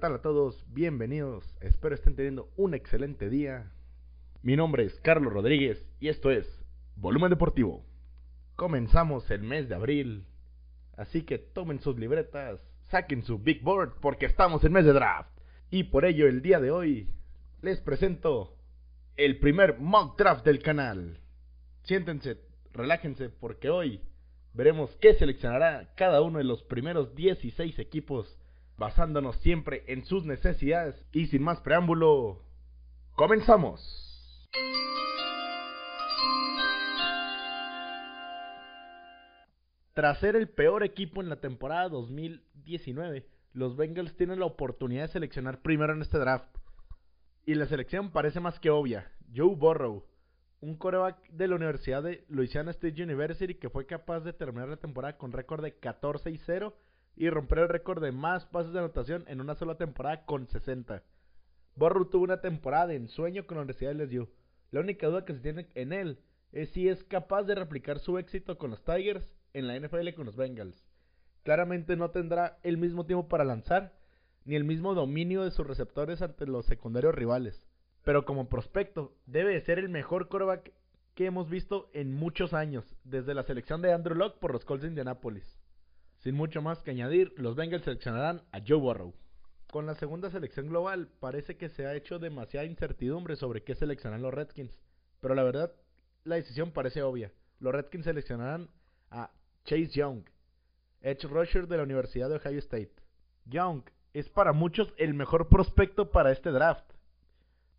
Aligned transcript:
¿qué 0.00 0.06
tal 0.06 0.14
a 0.14 0.22
todos? 0.22 0.64
Bienvenidos, 0.72 1.44
espero 1.60 1.94
estén 1.94 2.16
teniendo 2.16 2.48
un 2.56 2.72
excelente 2.72 3.28
día. 3.28 3.70
Mi 4.40 4.56
nombre 4.56 4.84
es 4.84 4.98
Carlos 5.00 5.30
Rodríguez 5.30 5.84
y 6.00 6.08
esto 6.08 6.30
es 6.30 6.46
Volumen 6.96 7.28
Deportivo. 7.28 7.84
Comenzamos 8.56 9.30
el 9.30 9.42
mes 9.42 9.68
de 9.68 9.74
abril, 9.74 10.24
así 10.96 11.20
que 11.20 11.36
tomen 11.36 11.80
sus 11.80 11.98
libretas, 11.98 12.62
saquen 12.88 13.24
su 13.24 13.40
big 13.40 13.62
board 13.62 14.00
porque 14.00 14.24
estamos 14.24 14.64
en 14.64 14.72
mes 14.72 14.86
de 14.86 14.94
draft. 14.94 15.38
Y 15.70 15.84
por 15.84 16.06
ello 16.06 16.26
el 16.28 16.40
día 16.40 16.60
de 16.60 16.70
hoy 16.70 17.10
les 17.60 17.78
presento 17.82 18.56
el 19.18 19.38
primer 19.38 19.80
mock 19.80 20.18
draft 20.18 20.46
del 20.46 20.62
canal. 20.62 21.20
Siéntense, 21.82 22.38
relájense 22.72 23.28
porque 23.28 23.68
hoy 23.68 24.00
veremos 24.54 24.96
qué 24.96 25.12
seleccionará 25.12 25.92
cada 25.94 26.22
uno 26.22 26.38
de 26.38 26.44
los 26.44 26.62
primeros 26.62 27.14
16 27.14 27.78
equipos 27.78 28.40
basándonos 28.80 29.36
siempre 29.40 29.84
en 29.88 30.06
sus 30.06 30.24
necesidades 30.24 30.96
y 31.12 31.26
sin 31.26 31.42
más 31.42 31.60
preámbulo, 31.60 32.40
comenzamos. 33.14 33.78
Tras 39.92 40.18
ser 40.20 40.34
el 40.34 40.48
peor 40.48 40.82
equipo 40.82 41.20
en 41.20 41.28
la 41.28 41.42
temporada 41.42 41.90
2019, 41.90 43.26
los 43.52 43.76
Bengals 43.76 44.16
tienen 44.16 44.40
la 44.40 44.46
oportunidad 44.46 45.02
de 45.02 45.08
seleccionar 45.08 45.60
primero 45.60 45.92
en 45.92 46.00
este 46.00 46.18
draft. 46.18 46.48
Y 47.44 47.56
la 47.56 47.66
selección 47.66 48.10
parece 48.10 48.40
más 48.40 48.58
que 48.60 48.70
obvia. 48.70 49.12
Joe 49.36 49.56
Burrow, 49.56 50.06
un 50.62 50.76
coreback 50.76 51.28
de 51.28 51.48
la 51.48 51.56
Universidad 51.56 52.02
de 52.02 52.24
Louisiana 52.28 52.70
State 52.70 53.02
University 53.02 53.56
que 53.56 53.68
fue 53.68 53.84
capaz 53.84 54.20
de 54.20 54.32
terminar 54.32 54.70
la 54.70 54.78
temporada 54.78 55.18
con 55.18 55.32
récord 55.32 55.62
de 55.62 55.74
14 55.74 56.30
y 56.30 56.38
0 56.38 56.74
y 57.16 57.28
romper 57.30 57.58
el 57.58 57.68
récord 57.68 58.02
de 58.02 58.12
más 58.12 58.46
pases 58.46 58.72
de 58.72 58.78
anotación 58.78 59.24
en 59.26 59.40
una 59.40 59.54
sola 59.54 59.76
temporada 59.76 60.24
con 60.24 60.46
60. 60.46 61.02
Burrow 61.76 62.06
tuvo 62.06 62.24
una 62.24 62.40
temporada 62.40 62.88
de 62.88 62.96
ensueño 62.96 63.46
con 63.46 63.56
la 63.56 63.62
Universidad 63.62 63.94
de 63.94 64.04
LSU. 64.04 64.28
La 64.70 64.80
única 64.80 65.06
duda 65.06 65.24
que 65.24 65.34
se 65.34 65.40
tiene 65.40 65.68
en 65.74 65.92
él 65.92 66.18
es 66.52 66.70
si 66.70 66.88
es 66.88 67.04
capaz 67.04 67.44
de 67.44 67.54
replicar 67.54 67.98
su 67.98 68.18
éxito 68.18 68.58
con 68.58 68.70
los 68.70 68.84
Tigers 68.84 69.34
en 69.54 69.66
la 69.66 69.78
NFL 69.78 70.10
con 70.14 70.26
los 70.26 70.36
Bengals. 70.36 70.84
Claramente 71.42 71.96
no 71.96 72.10
tendrá 72.10 72.58
el 72.62 72.76
mismo 72.76 73.06
tiempo 73.06 73.28
para 73.28 73.44
lanzar, 73.44 73.94
ni 74.44 74.56
el 74.56 74.64
mismo 74.64 74.94
dominio 74.94 75.44
de 75.44 75.50
sus 75.50 75.66
receptores 75.66 76.22
ante 76.22 76.46
los 76.46 76.66
secundarios 76.66 77.14
rivales. 77.14 77.64
Pero 78.04 78.24
como 78.24 78.48
prospecto, 78.48 79.14
debe 79.26 79.54
de 79.54 79.60
ser 79.60 79.78
el 79.78 79.88
mejor 79.88 80.28
quarterback 80.28 80.72
que 81.14 81.26
hemos 81.26 81.48
visto 81.50 81.90
en 81.92 82.14
muchos 82.14 82.54
años, 82.54 82.96
desde 83.04 83.34
la 83.34 83.42
selección 83.42 83.82
de 83.82 83.92
Andrew 83.92 84.16
Locke 84.16 84.38
por 84.38 84.52
los 84.52 84.64
Colts 84.64 84.82
de 84.82 84.88
Indianapolis. 84.88 85.59
Sin 86.20 86.34
mucho 86.34 86.60
más 86.60 86.82
que 86.82 86.90
añadir, 86.90 87.32
los 87.36 87.56
Bengals 87.56 87.84
seleccionarán 87.84 88.42
a 88.52 88.60
Joe 88.66 88.78
Burrow. 88.78 89.14
Con 89.70 89.86
la 89.86 89.94
segunda 89.94 90.30
selección 90.30 90.68
global, 90.68 91.08
parece 91.18 91.56
que 91.56 91.70
se 91.70 91.86
ha 91.86 91.94
hecho 91.94 92.18
demasiada 92.18 92.66
incertidumbre 92.66 93.36
sobre 93.36 93.62
qué 93.62 93.74
seleccionarán 93.74 94.22
los 94.22 94.34
Redskins, 94.34 94.78
pero 95.20 95.34
la 95.34 95.44
verdad, 95.44 95.72
la 96.24 96.34
decisión 96.34 96.72
parece 96.72 97.02
obvia. 97.02 97.32
Los 97.58 97.72
Redskins 97.72 98.04
seleccionarán 98.04 98.68
a 99.10 99.30
Chase 99.64 99.88
Young, 99.88 100.24
edge 101.00 101.26
rusher 101.26 101.66
de 101.66 101.78
la 101.78 101.84
Universidad 101.84 102.28
de 102.28 102.36
Ohio 102.36 102.58
State. 102.58 102.92
Young 103.46 103.82
es 104.12 104.28
para 104.28 104.52
muchos 104.52 104.92
el 104.98 105.14
mejor 105.14 105.48
prospecto 105.48 106.10
para 106.10 106.32
este 106.32 106.50
draft. 106.50 106.84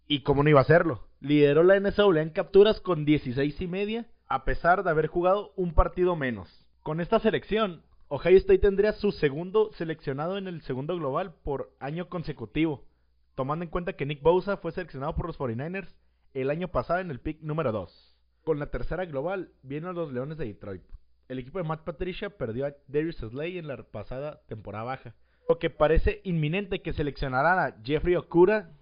Y 0.07 0.23
cómo 0.23 0.41
no 0.41 0.49
iba 0.49 0.61
a 0.61 0.65
serlo, 0.65 1.07
lideró 1.19 1.61
la 1.61 1.79
NCAA 1.79 2.21
en 2.21 2.31
capturas 2.31 2.79
con 2.81 3.05
16 3.05 3.61
y 3.61 3.67
media, 3.67 4.07
a 4.27 4.45
pesar 4.45 4.83
de 4.83 4.89
haber 4.89 5.07
jugado 5.07 5.53
un 5.55 5.75
partido 5.75 6.15
menos. 6.15 6.65
Con 6.81 7.01
esta 7.01 7.19
selección, 7.19 7.83
Ohio 8.13 8.35
State 8.39 8.59
tendría 8.59 8.91
su 8.91 9.13
segundo 9.13 9.71
seleccionado 9.71 10.37
en 10.37 10.49
el 10.49 10.61
segundo 10.63 10.97
global 10.97 11.33
por 11.45 11.71
año 11.79 12.09
consecutivo, 12.09 12.83
tomando 13.35 13.63
en 13.63 13.71
cuenta 13.71 13.93
que 13.93 14.05
Nick 14.05 14.21
Bosa 14.21 14.57
fue 14.57 14.73
seleccionado 14.73 15.15
por 15.15 15.27
los 15.27 15.39
49ers 15.39 15.95
el 16.33 16.49
año 16.49 16.67
pasado 16.67 16.99
en 16.99 17.09
el 17.09 17.21
pick 17.21 17.39
número 17.39 17.71
2. 17.71 18.17
Con 18.43 18.59
la 18.59 18.69
tercera 18.69 19.05
global 19.05 19.53
vienen 19.63 19.95
los 19.95 20.11
Leones 20.11 20.37
de 20.37 20.47
Detroit. 20.47 20.83
El 21.29 21.39
equipo 21.39 21.59
de 21.59 21.63
Matt 21.63 21.85
Patricia 21.85 22.29
perdió 22.29 22.65
a 22.65 22.73
Darius 22.87 23.15
Slay 23.15 23.57
en 23.57 23.67
la 23.67 23.81
pasada 23.81 24.41
temporada 24.45 24.83
baja, 24.83 25.15
lo 25.47 25.57
que 25.57 25.69
parece 25.69 26.19
inminente 26.25 26.81
que 26.81 26.91
seleccionarán 26.91 27.59
a 27.59 27.77
Jeffrey 27.81 28.17
Okura, 28.17 28.73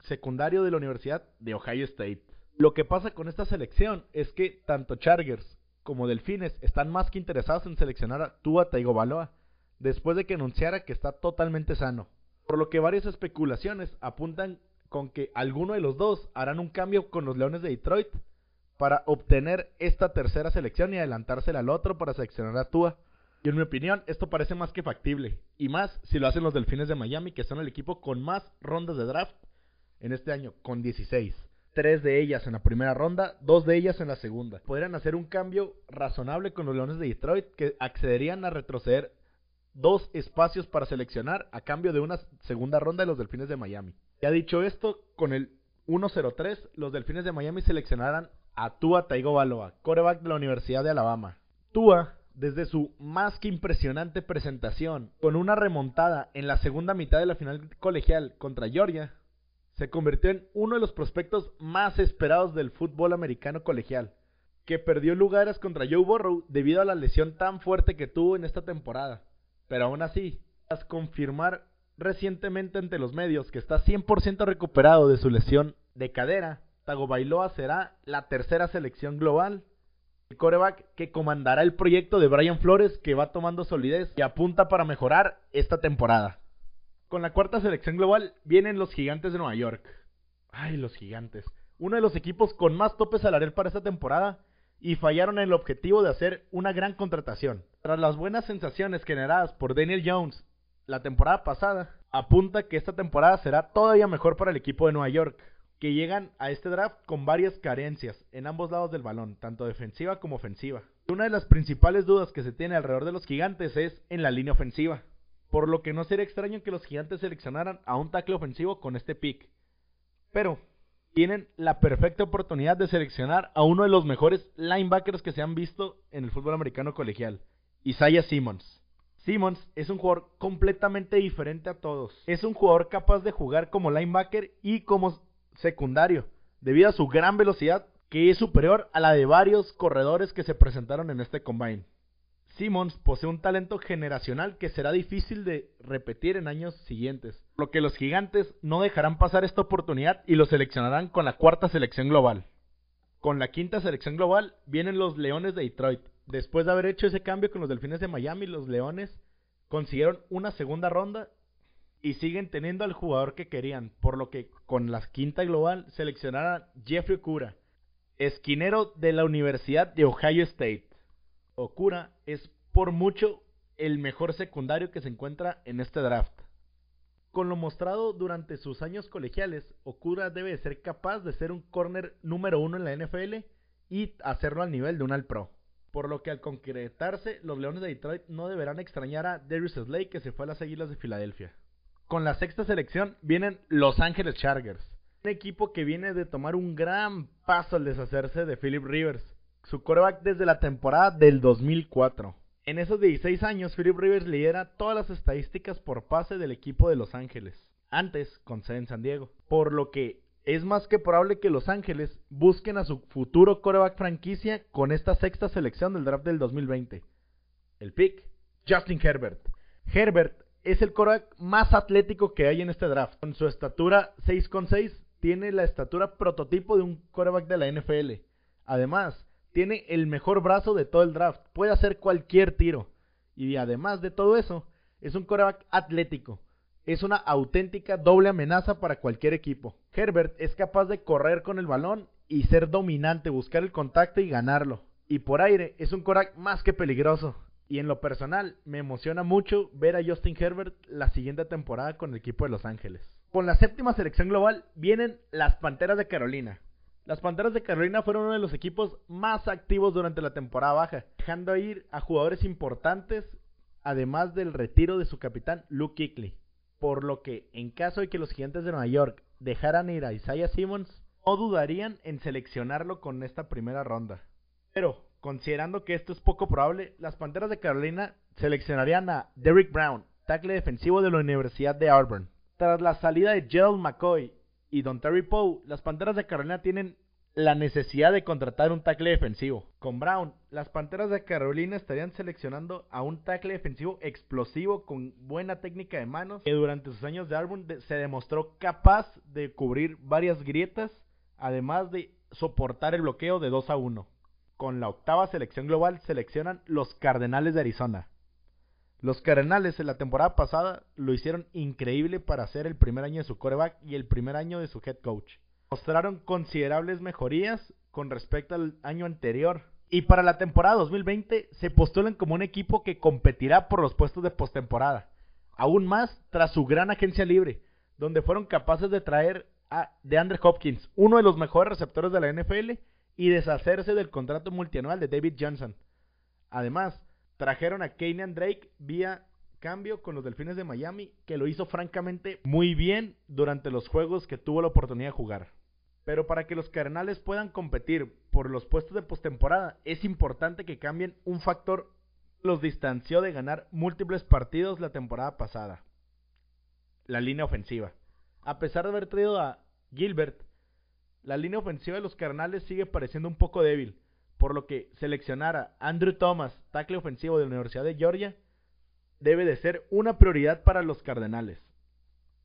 secundario 0.00 0.64
de 0.64 0.72
la 0.72 0.78
Universidad 0.78 1.22
de 1.38 1.54
Ohio 1.54 1.84
State. 1.84 2.24
Lo 2.56 2.74
que 2.74 2.84
pasa 2.84 3.12
con 3.12 3.28
esta 3.28 3.44
selección 3.44 4.06
es 4.12 4.32
que 4.32 4.60
tanto 4.66 4.96
Chargers 4.96 5.56
como 5.82 6.06
Delfines 6.06 6.56
están 6.60 6.90
más 6.90 7.10
que 7.10 7.18
interesados 7.18 7.66
en 7.66 7.76
seleccionar 7.76 8.22
a 8.22 8.36
Tua 8.42 8.70
Tagovailoa 8.70 9.32
después 9.78 10.16
de 10.16 10.26
que 10.26 10.34
anunciara 10.34 10.84
que 10.84 10.92
está 10.92 11.12
totalmente 11.12 11.74
sano. 11.74 12.08
Por 12.46 12.58
lo 12.58 12.70
que 12.70 12.80
varias 12.80 13.06
especulaciones 13.06 13.96
apuntan 14.00 14.60
con 14.88 15.08
que 15.08 15.30
alguno 15.34 15.74
de 15.74 15.80
los 15.80 15.96
dos 15.96 16.28
harán 16.34 16.60
un 16.60 16.68
cambio 16.68 17.10
con 17.10 17.24
los 17.24 17.36
Leones 17.36 17.62
de 17.62 17.70
Detroit 17.70 18.08
para 18.76 19.02
obtener 19.06 19.72
esta 19.78 20.12
tercera 20.12 20.50
selección 20.50 20.92
y 20.92 20.98
adelantársela 20.98 21.60
al 21.60 21.70
otro 21.70 21.98
para 21.98 22.14
seleccionar 22.14 22.56
a 22.56 22.68
Tua. 22.68 22.98
Y 23.42 23.48
en 23.48 23.56
mi 23.56 23.62
opinión, 23.62 24.04
esto 24.06 24.28
parece 24.28 24.54
más 24.54 24.72
que 24.72 24.82
factible. 24.82 25.40
Y 25.56 25.68
más 25.68 25.98
si 26.04 26.18
lo 26.18 26.28
hacen 26.28 26.44
los 26.44 26.54
Delfines 26.54 26.88
de 26.88 26.94
Miami, 26.94 27.32
que 27.32 27.44
son 27.44 27.58
el 27.58 27.68
equipo 27.68 28.00
con 28.00 28.22
más 28.22 28.52
rondas 28.60 28.96
de 28.96 29.04
draft 29.04 29.34
en 30.00 30.12
este 30.12 30.32
año, 30.32 30.54
con 30.62 30.82
16 30.82 31.51
tres 31.74 32.02
de 32.02 32.20
ellas 32.20 32.46
en 32.46 32.52
la 32.52 32.62
primera 32.62 32.94
ronda, 32.94 33.36
dos 33.40 33.64
de 33.64 33.76
ellas 33.76 34.00
en 34.00 34.08
la 34.08 34.16
segunda. 34.16 34.60
Podrían 34.64 34.94
hacer 34.94 35.14
un 35.14 35.24
cambio 35.24 35.74
razonable 35.88 36.52
con 36.52 36.66
los 36.66 36.74
Leones 36.74 36.98
de 36.98 37.08
Detroit 37.08 37.46
que 37.56 37.76
accederían 37.80 38.44
a 38.44 38.50
retroceder 38.50 39.12
dos 39.74 40.10
espacios 40.12 40.66
para 40.66 40.86
seleccionar 40.86 41.48
a 41.52 41.62
cambio 41.62 41.92
de 41.92 42.00
una 42.00 42.18
segunda 42.40 42.78
ronda 42.78 43.02
de 43.02 43.06
los 43.06 43.18
Delfines 43.18 43.48
de 43.48 43.56
Miami. 43.56 43.94
Ya 44.20 44.30
dicho 44.30 44.62
esto, 44.62 45.00
con 45.16 45.32
el 45.32 45.50
1-0-3, 45.86 46.58
los 46.74 46.92
Delfines 46.92 47.24
de 47.24 47.32
Miami 47.32 47.62
seleccionarán 47.62 48.30
a 48.54 48.78
Tua 48.78 49.08
Tagovailoa, 49.08 49.74
coreback 49.82 50.20
de 50.20 50.28
la 50.28 50.36
Universidad 50.36 50.84
de 50.84 50.90
Alabama. 50.90 51.38
Tua, 51.72 52.14
desde 52.34 52.66
su 52.66 52.94
más 52.98 53.38
que 53.38 53.48
impresionante 53.48 54.20
presentación, 54.22 55.10
con 55.20 55.36
una 55.36 55.54
remontada 55.54 56.30
en 56.34 56.46
la 56.46 56.58
segunda 56.58 56.94
mitad 56.94 57.18
de 57.18 57.26
la 57.26 57.36
final 57.36 57.70
colegial 57.80 58.34
contra 58.38 58.68
Georgia, 58.68 59.14
se 59.72 59.90
convirtió 59.90 60.30
en 60.30 60.48
uno 60.54 60.74
de 60.74 60.80
los 60.80 60.92
prospectos 60.92 61.52
más 61.58 61.98
esperados 61.98 62.54
del 62.54 62.70
fútbol 62.70 63.12
americano 63.12 63.62
colegial, 63.62 64.14
que 64.64 64.78
perdió 64.78 65.14
lugares 65.14 65.58
contra 65.58 65.86
Joe 65.88 66.04
Burrow 66.04 66.44
debido 66.48 66.80
a 66.80 66.84
la 66.84 66.94
lesión 66.94 67.36
tan 67.36 67.60
fuerte 67.60 67.96
que 67.96 68.06
tuvo 68.06 68.36
en 68.36 68.44
esta 68.44 68.62
temporada. 68.62 69.22
Pero 69.68 69.86
aún 69.86 70.02
así, 70.02 70.40
tras 70.68 70.84
confirmar 70.84 71.66
recientemente 71.96 72.78
ante 72.78 72.98
los 72.98 73.12
medios 73.12 73.50
que 73.50 73.58
está 73.58 73.78
100% 73.78 74.44
recuperado 74.44 75.08
de 75.08 75.16
su 75.16 75.30
lesión 75.30 75.74
de 75.94 76.12
cadera, 76.12 76.60
Tagovailoa 76.84 77.50
será 77.50 77.96
la 78.04 78.28
tercera 78.28 78.68
selección 78.68 79.18
global. 79.18 79.64
El 80.30 80.36
coreback 80.36 80.94
que 80.94 81.10
comandará 81.10 81.62
el 81.62 81.74
proyecto 81.74 82.18
de 82.18 82.28
Brian 82.28 82.58
Flores 82.58 82.98
que 82.98 83.14
va 83.14 83.32
tomando 83.32 83.64
solidez 83.64 84.12
y 84.16 84.22
apunta 84.22 84.68
para 84.68 84.84
mejorar 84.84 85.40
esta 85.52 85.80
temporada. 85.80 86.41
Con 87.12 87.20
la 87.20 87.34
cuarta 87.34 87.60
selección 87.60 87.98
global 87.98 88.32
vienen 88.42 88.78
los 88.78 88.94
Gigantes 88.94 89.34
de 89.34 89.38
Nueva 89.38 89.54
York. 89.54 89.84
Ay, 90.50 90.78
los 90.78 90.94
Gigantes. 90.94 91.44
Uno 91.78 91.96
de 91.96 92.00
los 92.00 92.16
equipos 92.16 92.54
con 92.54 92.74
más 92.74 92.96
tope 92.96 93.18
salarial 93.18 93.52
para 93.52 93.68
esta 93.68 93.82
temporada 93.82 94.38
y 94.80 94.96
fallaron 94.96 95.36
en 95.36 95.44
el 95.44 95.52
objetivo 95.52 96.02
de 96.02 96.08
hacer 96.08 96.46
una 96.52 96.72
gran 96.72 96.94
contratación. 96.94 97.66
Tras 97.82 97.98
las 97.98 98.16
buenas 98.16 98.46
sensaciones 98.46 99.04
generadas 99.04 99.52
por 99.52 99.74
Daniel 99.74 100.02
Jones 100.02 100.42
la 100.86 101.02
temporada 101.02 101.44
pasada, 101.44 101.90
apunta 102.10 102.62
que 102.62 102.78
esta 102.78 102.94
temporada 102.94 103.36
será 103.42 103.72
todavía 103.74 104.06
mejor 104.06 104.38
para 104.38 104.50
el 104.50 104.56
equipo 104.56 104.86
de 104.86 104.94
Nueva 104.94 105.10
York, 105.10 105.38
que 105.80 105.92
llegan 105.92 106.30
a 106.38 106.50
este 106.50 106.70
draft 106.70 106.96
con 107.04 107.26
varias 107.26 107.58
carencias 107.58 108.24
en 108.32 108.46
ambos 108.46 108.70
lados 108.70 108.90
del 108.90 109.02
balón, 109.02 109.36
tanto 109.36 109.66
defensiva 109.66 110.18
como 110.18 110.36
ofensiva. 110.36 110.82
Una 111.08 111.24
de 111.24 111.30
las 111.30 111.44
principales 111.44 112.06
dudas 112.06 112.32
que 112.32 112.42
se 112.42 112.52
tiene 112.52 112.74
alrededor 112.74 113.04
de 113.04 113.12
los 113.12 113.26
gigantes 113.26 113.76
es 113.76 114.00
en 114.08 114.22
la 114.22 114.30
línea 114.30 114.54
ofensiva 114.54 115.02
por 115.52 115.68
lo 115.68 115.82
que 115.82 115.92
no 115.92 116.04
sería 116.04 116.24
extraño 116.24 116.62
que 116.62 116.70
los 116.70 116.82
gigantes 116.86 117.20
seleccionaran 117.20 117.80
a 117.84 117.96
un 117.96 118.10
tackle 118.10 118.36
ofensivo 118.36 118.80
con 118.80 118.96
este 118.96 119.14
pick. 119.14 119.50
Pero 120.32 120.58
tienen 121.12 121.46
la 121.58 121.78
perfecta 121.78 122.24
oportunidad 122.24 122.78
de 122.78 122.88
seleccionar 122.88 123.52
a 123.54 123.62
uno 123.62 123.82
de 123.82 123.90
los 123.90 124.06
mejores 124.06 124.48
linebackers 124.56 125.20
que 125.20 125.32
se 125.32 125.42
han 125.42 125.54
visto 125.54 125.98
en 126.10 126.24
el 126.24 126.30
fútbol 126.30 126.54
americano 126.54 126.94
colegial, 126.94 127.42
Isaiah 127.84 128.22
Simmons. 128.22 128.82
Simmons 129.26 129.60
es 129.76 129.90
un 129.90 129.98
jugador 129.98 130.30
completamente 130.38 131.16
diferente 131.16 131.68
a 131.68 131.78
todos. 131.78 132.14
Es 132.26 132.44
un 132.44 132.54
jugador 132.54 132.88
capaz 132.88 133.20
de 133.20 133.30
jugar 133.30 133.68
como 133.68 133.90
linebacker 133.90 134.52
y 134.62 134.80
como 134.80 135.20
secundario, 135.56 136.24
debido 136.62 136.88
a 136.88 136.92
su 136.92 137.06
gran 137.08 137.36
velocidad 137.36 137.86
que 138.08 138.30
es 138.30 138.38
superior 138.38 138.88
a 138.94 139.00
la 139.00 139.12
de 139.12 139.26
varios 139.26 139.70
corredores 139.74 140.32
que 140.32 140.44
se 140.44 140.54
presentaron 140.54 141.10
en 141.10 141.20
este 141.20 141.42
combine. 141.42 141.84
Simmons 142.56 142.94
posee 142.98 143.28
un 143.28 143.40
talento 143.40 143.78
generacional 143.78 144.58
que 144.58 144.68
será 144.68 144.92
difícil 144.92 145.44
de 145.44 145.70
repetir 145.80 146.36
en 146.36 146.48
años 146.48 146.74
siguientes, 146.86 147.42
lo 147.56 147.70
que 147.70 147.80
los 147.80 147.96
gigantes 147.96 148.54
no 148.60 148.82
dejarán 148.82 149.16
pasar 149.16 149.44
esta 149.44 149.62
oportunidad 149.62 150.22
y 150.26 150.34
lo 150.34 150.44
seleccionarán 150.44 151.08
con 151.08 151.24
la 151.24 151.38
cuarta 151.38 151.68
selección 151.68 152.08
global. 152.08 152.44
Con 153.20 153.38
la 153.38 153.48
quinta 153.48 153.80
selección 153.80 154.16
global 154.16 154.54
vienen 154.66 154.98
los 154.98 155.16
Leones 155.16 155.54
de 155.54 155.62
Detroit. 155.62 156.00
Después 156.26 156.66
de 156.66 156.72
haber 156.72 156.86
hecho 156.86 157.06
ese 157.06 157.22
cambio 157.22 157.50
con 157.50 157.60
los 157.60 157.70
Delfines 157.70 158.00
de 158.00 158.08
Miami, 158.08 158.46
los 158.46 158.68
Leones 158.68 159.10
consiguieron 159.68 160.20
una 160.28 160.50
segunda 160.50 160.90
ronda 160.90 161.28
y 162.02 162.14
siguen 162.14 162.50
teniendo 162.50 162.84
al 162.84 162.92
jugador 162.92 163.34
que 163.34 163.48
querían, 163.48 163.92
por 164.00 164.18
lo 164.18 164.28
que 164.28 164.50
con 164.66 164.90
la 164.90 165.00
quinta 165.00 165.44
global 165.44 165.86
seleccionaron 165.92 166.64
Jeffrey 166.84 167.16
Okura, 167.16 167.56
esquinero 168.18 168.92
de 168.96 169.12
la 169.12 169.24
Universidad 169.24 169.86
de 169.94 170.04
Ohio 170.04 170.42
State. 170.44 170.91
Okura 171.64 172.10
es 172.26 172.50
por 172.72 172.92
mucho 172.92 173.42
el 173.76 173.98
mejor 173.98 174.32
secundario 174.34 174.90
que 174.90 175.00
se 175.00 175.08
encuentra 175.08 175.62
en 175.64 175.80
este 175.80 176.00
draft. 176.00 176.32
Con 177.30 177.48
lo 177.48 177.56
mostrado 177.56 178.12
durante 178.12 178.56
sus 178.56 178.82
años 178.82 179.08
colegiales, 179.08 179.74
Okura 179.84 180.30
debe 180.30 180.56
ser 180.58 180.82
capaz 180.82 181.20
de 181.20 181.32
ser 181.32 181.50
un 181.50 181.62
corner 181.62 182.14
número 182.22 182.60
uno 182.60 182.76
en 182.76 182.84
la 182.84 182.94
NFL 182.94 183.46
y 183.88 184.14
hacerlo 184.22 184.62
al 184.62 184.70
nivel 184.70 184.98
de 184.98 185.04
un 185.04 185.12
All 185.12 185.24
Pro. 185.24 185.50
Por 185.90 186.08
lo 186.08 186.22
que 186.22 186.30
al 186.30 186.40
concretarse, 186.40 187.40
los 187.42 187.58
Leones 187.58 187.82
de 187.82 187.88
Detroit 187.88 188.22
no 188.28 188.48
deberán 188.48 188.80
extrañar 188.80 189.26
a 189.26 189.38
Darius 189.38 189.74
Slade 189.74 190.08
que 190.08 190.20
se 190.20 190.32
fue 190.32 190.44
a 190.44 190.48
las 190.48 190.62
Águilas 190.62 190.88
de 190.88 190.96
Filadelfia. 190.96 191.54
Con 192.06 192.24
la 192.24 192.34
sexta 192.34 192.64
selección 192.64 193.16
vienen 193.22 193.60
Los 193.68 194.00
Ángeles 194.00 194.34
Chargers, 194.34 194.82
un 195.24 195.30
equipo 195.30 195.72
que 195.72 195.84
viene 195.84 196.12
de 196.12 196.26
tomar 196.26 196.56
un 196.56 196.74
gran 196.74 197.28
paso 197.46 197.76
al 197.76 197.84
deshacerse 197.84 198.44
de 198.44 198.56
Philip 198.56 198.84
Rivers, 198.84 199.31
su 199.64 199.82
coreback 199.82 200.22
desde 200.22 200.46
la 200.46 200.60
temporada 200.60 201.10
del 201.10 201.40
2004. 201.40 202.34
En 202.64 202.78
esos 202.78 203.00
16 203.00 203.42
años, 203.42 203.74
Philip 203.74 203.98
Rivers 203.98 204.26
lidera 204.26 204.76
todas 204.76 204.94
las 204.94 205.10
estadísticas 205.10 205.80
por 205.80 206.04
pase 206.04 206.38
del 206.38 206.52
equipo 206.52 206.88
de 206.88 206.96
Los 206.96 207.14
Ángeles, 207.14 207.68
antes 207.90 208.38
con 208.40 208.62
sede 208.62 208.78
en 208.78 208.86
San 208.86 209.02
Diego, 209.02 209.30
por 209.48 209.72
lo 209.72 209.90
que 209.90 210.22
es 210.44 210.64
más 210.64 210.88
que 210.88 210.98
probable 210.98 211.38
que 211.38 211.50
Los 211.50 211.68
Ángeles 211.68 212.20
busquen 212.28 212.76
a 212.76 212.84
su 212.84 213.00
futuro 213.08 213.60
coreback 213.62 213.96
franquicia 213.96 214.64
con 214.70 214.92
esta 214.92 215.14
sexta 215.14 215.48
selección 215.48 215.94
del 215.94 216.04
draft 216.04 216.24
del 216.24 216.38
2020. 216.38 217.02
El 217.78 217.92
pick, 217.92 218.24
Justin 218.68 219.00
Herbert. 219.02 219.40
Herbert 219.86 220.42
es 220.64 220.82
el 220.82 220.92
coreback 220.92 221.34
más 221.38 221.74
atlético 221.74 222.34
que 222.34 222.46
hay 222.46 222.62
en 222.62 222.70
este 222.70 222.86
draft. 222.86 223.18
Con 223.20 223.34
su 223.34 223.46
estatura 223.46 224.14
6,6, 224.26 224.92
tiene 225.20 225.52
la 225.52 225.64
estatura 225.64 226.16
prototipo 226.16 226.76
de 226.76 226.82
un 226.82 226.96
coreback 227.10 227.46
de 227.46 227.56
la 227.56 227.70
NFL. 227.70 228.24
Además, 228.64 229.26
tiene 229.52 229.84
el 229.88 230.06
mejor 230.06 230.42
brazo 230.42 230.74
de 230.74 230.84
todo 230.84 231.02
el 231.02 231.12
draft. 231.12 231.40
Puede 231.52 231.72
hacer 231.72 231.98
cualquier 231.98 232.52
tiro. 232.52 232.88
Y 233.36 233.56
además 233.56 234.00
de 234.00 234.10
todo 234.10 234.36
eso, 234.36 234.66
es 235.00 235.14
un 235.14 235.24
coreback 235.24 235.64
atlético. 235.70 236.40
Es 236.84 237.02
una 237.02 237.16
auténtica 237.16 237.96
doble 237.96 238.28
amenaza 238.28 238.80
para 238.80 238.96
cualquier 238.96 239.34
equipo. 239.34 239.76
Herbert 239.92 240.34
es 240.38 240.54
capaz 240.54 240.86
de 240.86 241.02
correr 241.02 241.42
con 241.42 241.58
el 241.58 241.66
balón 241.66 242.08
y 242.28 242.44
ser 242.44 242.70
dominante, 242.70 243.30
buscar 243.30 243.62
el 243.62 243.72
contacto 243.72 244.20
y 244.20 244.28
ganarlo. 244.28 244.82
Y 245.06 245.20
por 245.20 245.42
aire 245.42 245.74
es 245.78 245.92
un 245.92 246.00
coreback 246.00 246.36
más 246.36 246.62
que 246.62 246.72
peligroso. 246.72 247.36
Y 247.68 247.78
en 247.78 247.86
lo 247.86 248.00
personal, 248.00 248.56
me 248.64 248.78
emociona 248.78 249.22
mucho 249.22 249.70
ver 249.72 249.96
a 249.96 250.04
Justin 250.04 250.36
Herbert 250.38 250.74
la 250.88 251.08
siguiente 251.10 251.44
temporada 251.44 251.96
con 251.96 252.10
el 252.10 252.16
equipo 252.16 252.44
de 252.44 252.50
Los 252.50 252.64
Ángeles. 252.64 253.08
Con 253.30 253.46
la 253.46 253.54
séptima 253.54 253.94
selección 253.94 254.28
global 254.28 254.64
vienen 254.74 255.18
las 255.30 255.56
Panteras 255.56 255.96
de 255.96 256.08
Carolina. 256.08 256.60
Las 257.04 257.20
Panteras 257.20 257.52
de 257.52 257.62
Carolina 257.62 258.02
fueron 258.02 258.24
uno 258.24 258.32
de 258.32 258.38
los 258.38 258.54
equipos 258.54 258.98
más 259.08 259.48
activos 259.48 259.92
durante 259.92 260.22
la 260.22 260.34
temporada 260.34 260.74
baja, 260.74 261.04
dejando 261.18 261.56
ir 261.56 261.86
a 261.90 262.00
jugadores 262.00 262.44
importantes, 262.44 263.24
además 263.82 264.34
del 264.34 264.52
retiro 264.52 264.98
de 264.98 265.06
su 265.06 265.18
capitán 265.18 265.64
Luke 265.68 265.94
Kuechly. 265.96 266.34
Por 266.78 267.04
lo 267.04 267.22
que, 267.22 267.48
en 267.52 267.70
caso 267.70 268.00
de 268.00 268.08
que 268.08 268.18
los 268.18 268.30
gigantes 268.30 268.64
de 268.64 268.70
Nueva 268.70 268.86
York 268.86 269.24
dejaran 269.38 269.90
ir 269.90 270.04
a 270.04 270.12
Isaiah 270.12 270.48
Simmons, 270.48 271.02
no 271.26 271.36
dudarían 271.36 271.98
en 272.04 272.20
seleccionarlo 272.20 273.00
con 273.00 273.22
esta 273.22 273.48
primera 273.48 273.84
ronda. 273.84 274.22
Pero, 274.72 275.04
Considerando 275.22 275.84
que 275.84 275.94
esto 275.94 276.12
es 276.12 276.20
poco 276.20 276.48
probable, 276.48 276.96
las 276.98 277.14
Panteras 277.14 277.48
de 277.48 277.60
Carolina 277.60 278.16
seleccionarían 278.38 279.08
a 279.08 279.30
Derrick 279.36 279.70
Brown, 279.70 280.04
tackle 280.26 280.52
defensivo 280.52 281.00
de 281.00 281.12
la 281.12 281.18
Universidad 281.18 281.76
de 281.76 281.90
Auburn. 281.90 282.28
Tras 282.56 282.80
la 282.80 282.96
salida 282.96 283.30
de 283.30 283.46
Gerald 283.48 283.78
McCoy 283.78 284.32
y 284.72 284.82
Don 284.82 285.00
Terry 285.00 285.22
Poe, 285.22 285.60
las 285.66 285.82
Panteras 285.82 286.16
de 286.16 286.26
Carolina 286.26 286.62
tienen 286.62 286.96
la 287.34 287.54
necesidad 287.54 288.10
de 288.10 288.24
contratar 288.24 288.72
un 288.72 288.82
tackle 288.82 289.10
defensivo. 289.10 289.66
Con 289.78 290.00
Brown, 290.00 290.32
las 290.50 290.70
Panteras 290.70 291.10
de 291.10 291.24
Carolina 291.24 291.76
estarían 291.76 292.12
seleccionando 292.12 292.86
a 292.90 293.02
un 293.02 293.22
tackle 293.22 293.52
defensivo 293.52 293.98
explosivo 294.00 294.84
con 294.84 295.14
buena 295.28 295.60
técnica 295.60 295.98
de 295.98 296.06
manos 296.06 296.42
que 296.42 296.52
durante 296.52 296.90
sus 296.90 297.04
años 297.04 297.28
de 297.28 297.36
Auburn 297.36 297.66
se 297.82 297.94
demostró 297.94 298.56
capaz 298.58 299.14
de 299.26 299.52
cubrir 299.52 299.98
varias 300.00 300.42
grietas, 300.42 300.90
además 301.36 301.90
de 301.90 302.10
soportar 302.32 302.94
el 302.94 303.02
bloqueo 303.02 303.38
de 303.40 303.50
2 303.50 303.68
a 303.70 303.76
1 303.76 304.08
con 304.62 304.78
la 304.78 304.88
octava 304.88 305.26
selección 305.26 305.66
global 305.66 305.98
seleccionan 306.06 306.62
los 306.66 306.94
Cardenales 306.94 307.54
de 307.54 307.60
Arizona. 307.60 308.06
Los 309.02 309.20
Cardenales 309.20 309.80
en 309.80 309.88
la 309.88 309.98
temporada 309.98 310.36
pasada 310.36 310.84
lo 310.94 311.12
hicieron 311.12 311.48
increíble 311.52 312.20
para 312.20 312.46
ser 312.46 312.68
el 312.68 312.76
primer 312.76 313.04
año 313.04 313.18
de 313.18 313.24
su 313.24 313.36
coreback 313.36 313.76
y 313.82 313.96
el 313.96 314.06
primer 314.06 314.36
año 314.36 314.60
de 314.60 314.68
su 314.68 314.80
head 314.84 314.98
coach. 315.02 315.28
Mostraron 315.72 316.20
considerables 316.20 317.00
mejorías 317.00 317.74
con 317.90 318.10
respecto 318.10 318.54
al 318.54 318.76
año 318.84 319.04
anterior. 319.04 319.62
Y 319.90 320.02
para 320.02 320.22
la 320.22 320.38
temporada 320.38 320.76
2020 320.76 321.48
se 321.50 321.70
postulan 321.70 322.14
como 322.14 322.36
un 322.36 322.42
equipo 322.42 322.84
que 322.84 323.00
competirá 323.00 323.66
por 323.66 323.82
los 323.82 323.92
puestos 323.96 324.22
de 324.22 324.30
postemporada. 324.30 325.10
Aún 325.56 325.84
más 325.84 326.22
tras 326.30 326.52
su 326.52 326.64
gran 326.64 326.92
agencia 326.92 327.24
libre, 327.24 327.64
donde 327.98 328.22
fueron 328.22 328.46
capaces 328.46 328.88
de 328.88 329.00
traer 329.00 329.48
a 329.68 329.90
DeAndre 330.04 330.38
Hopkins, 330.40 330.88
uno 330.94 331.16
de 331.16 331.24
los 331.24 331.36
mejores 331.36 331.70
receptores 331.70 332.12
de 332.12 332.20
la 332.20 332.32
NFL, 332.32 332.78
y 333.16 333.30
deshacerse 333.30 333.94
del 333.94 334.10
contrato 334.10 334.52
multianual 334.52 335.00
de 335.00 335.08
David 335.08 335.34
Johnson. 335.40 335.74
Además, 336.50 337.02
trajeron 337.36 337.82
a 337.82 337.90
Kenyan 337.90 338.34
Drake 338.34 338.70
vía 338.78 339.26
cambio 339.58 340.02
con 340.02 340.16
los 340.16 340.24
Delfines 340.24 340.56
de 340.56 340.64
Miami, 340.64 341.12
que 341.24 341.38
lo 341.38 341.46
hizo 341.46 341.66
francamente 341.66 342.40
muy 342.42 342.74
bien 342.74 343.16
durante 343.28 343.70
los 343.70 343.86
juegos 343.86 344.26
que 344.26 344.36
tuvo 344.36 344.60
la 344.60 344.68
oportunidad 344.68 345.08
de 345.08 345.16
jugar. 345.16 345.52
Pero 346.04 346.26
para 346.26 346.48
que 346.48 346.56
los 346.56 346.68
Cardenales 346.68 347.20
puedan 347.20 347.48
competir 347.48 348.18
por 348.30 348.50
los 348.50 348.66
puestos 348.66 348.94
de 348.94 349.02
postemporada, 349.02 349.78
es 349.84 350.04
importante 350.04 350.64
que 350.64 350.80
cambien 350.80 351.16
un 351.24 351.40
factor 351.40 351.94
los 352.42 352.60
distanció 352.60 353.20
de 353.20 353.30
ganar 353.30 353.68
múltiples 353.70 354.24
partidos 354.24 354.80
la 354.80 354.90
temporada 354.90 355.36
pasada. 355.36 355.84
La 357.06 357.20
línea 357.20 357.44
ofensiva. 357.44 357.92
A 358.42 358.58
pesar 358.58 358.84
de 358.84 358.90
haber 358.90 359.06
traído 359.06 359.40
a 359.40 359.60
Gilbert, 359.94 360.42
la 361.22 361.36
línea 361.36 361.60
ofensiva 361.60 361.96
de 361.96 362.02
los 362.02 362.16
Carnales 362.16 362.64
sigue 362.64 362.84
pareciendo 362.84 363.28
un 363.28 363.36
poco 363.36 363.62
débil, 363.62 363.96
por 364.42 364.56
lo 364.56 364.66
que 364.66 364.90
seleccionar 364.98 365.54
a 365.54 365.76
Andrew 365.78 366.14
Thomas, 366.14 366.58
tackle 366.72 366.96
ofensivo 366.96 367.38
de 367.38 367.44
la 367.44 367.50
Universidad 367.50 367.84
de 367.84 367.94
Georgia, 367.94 368.34
debe 369.20 369.44
de 369.44 369.54
ser 369.54 369.86
una 369.88 370.18
prioridad 370.18 370.64
para 370.64 370.82
los 370.82 371.00
Cardenales. 371.04 371.62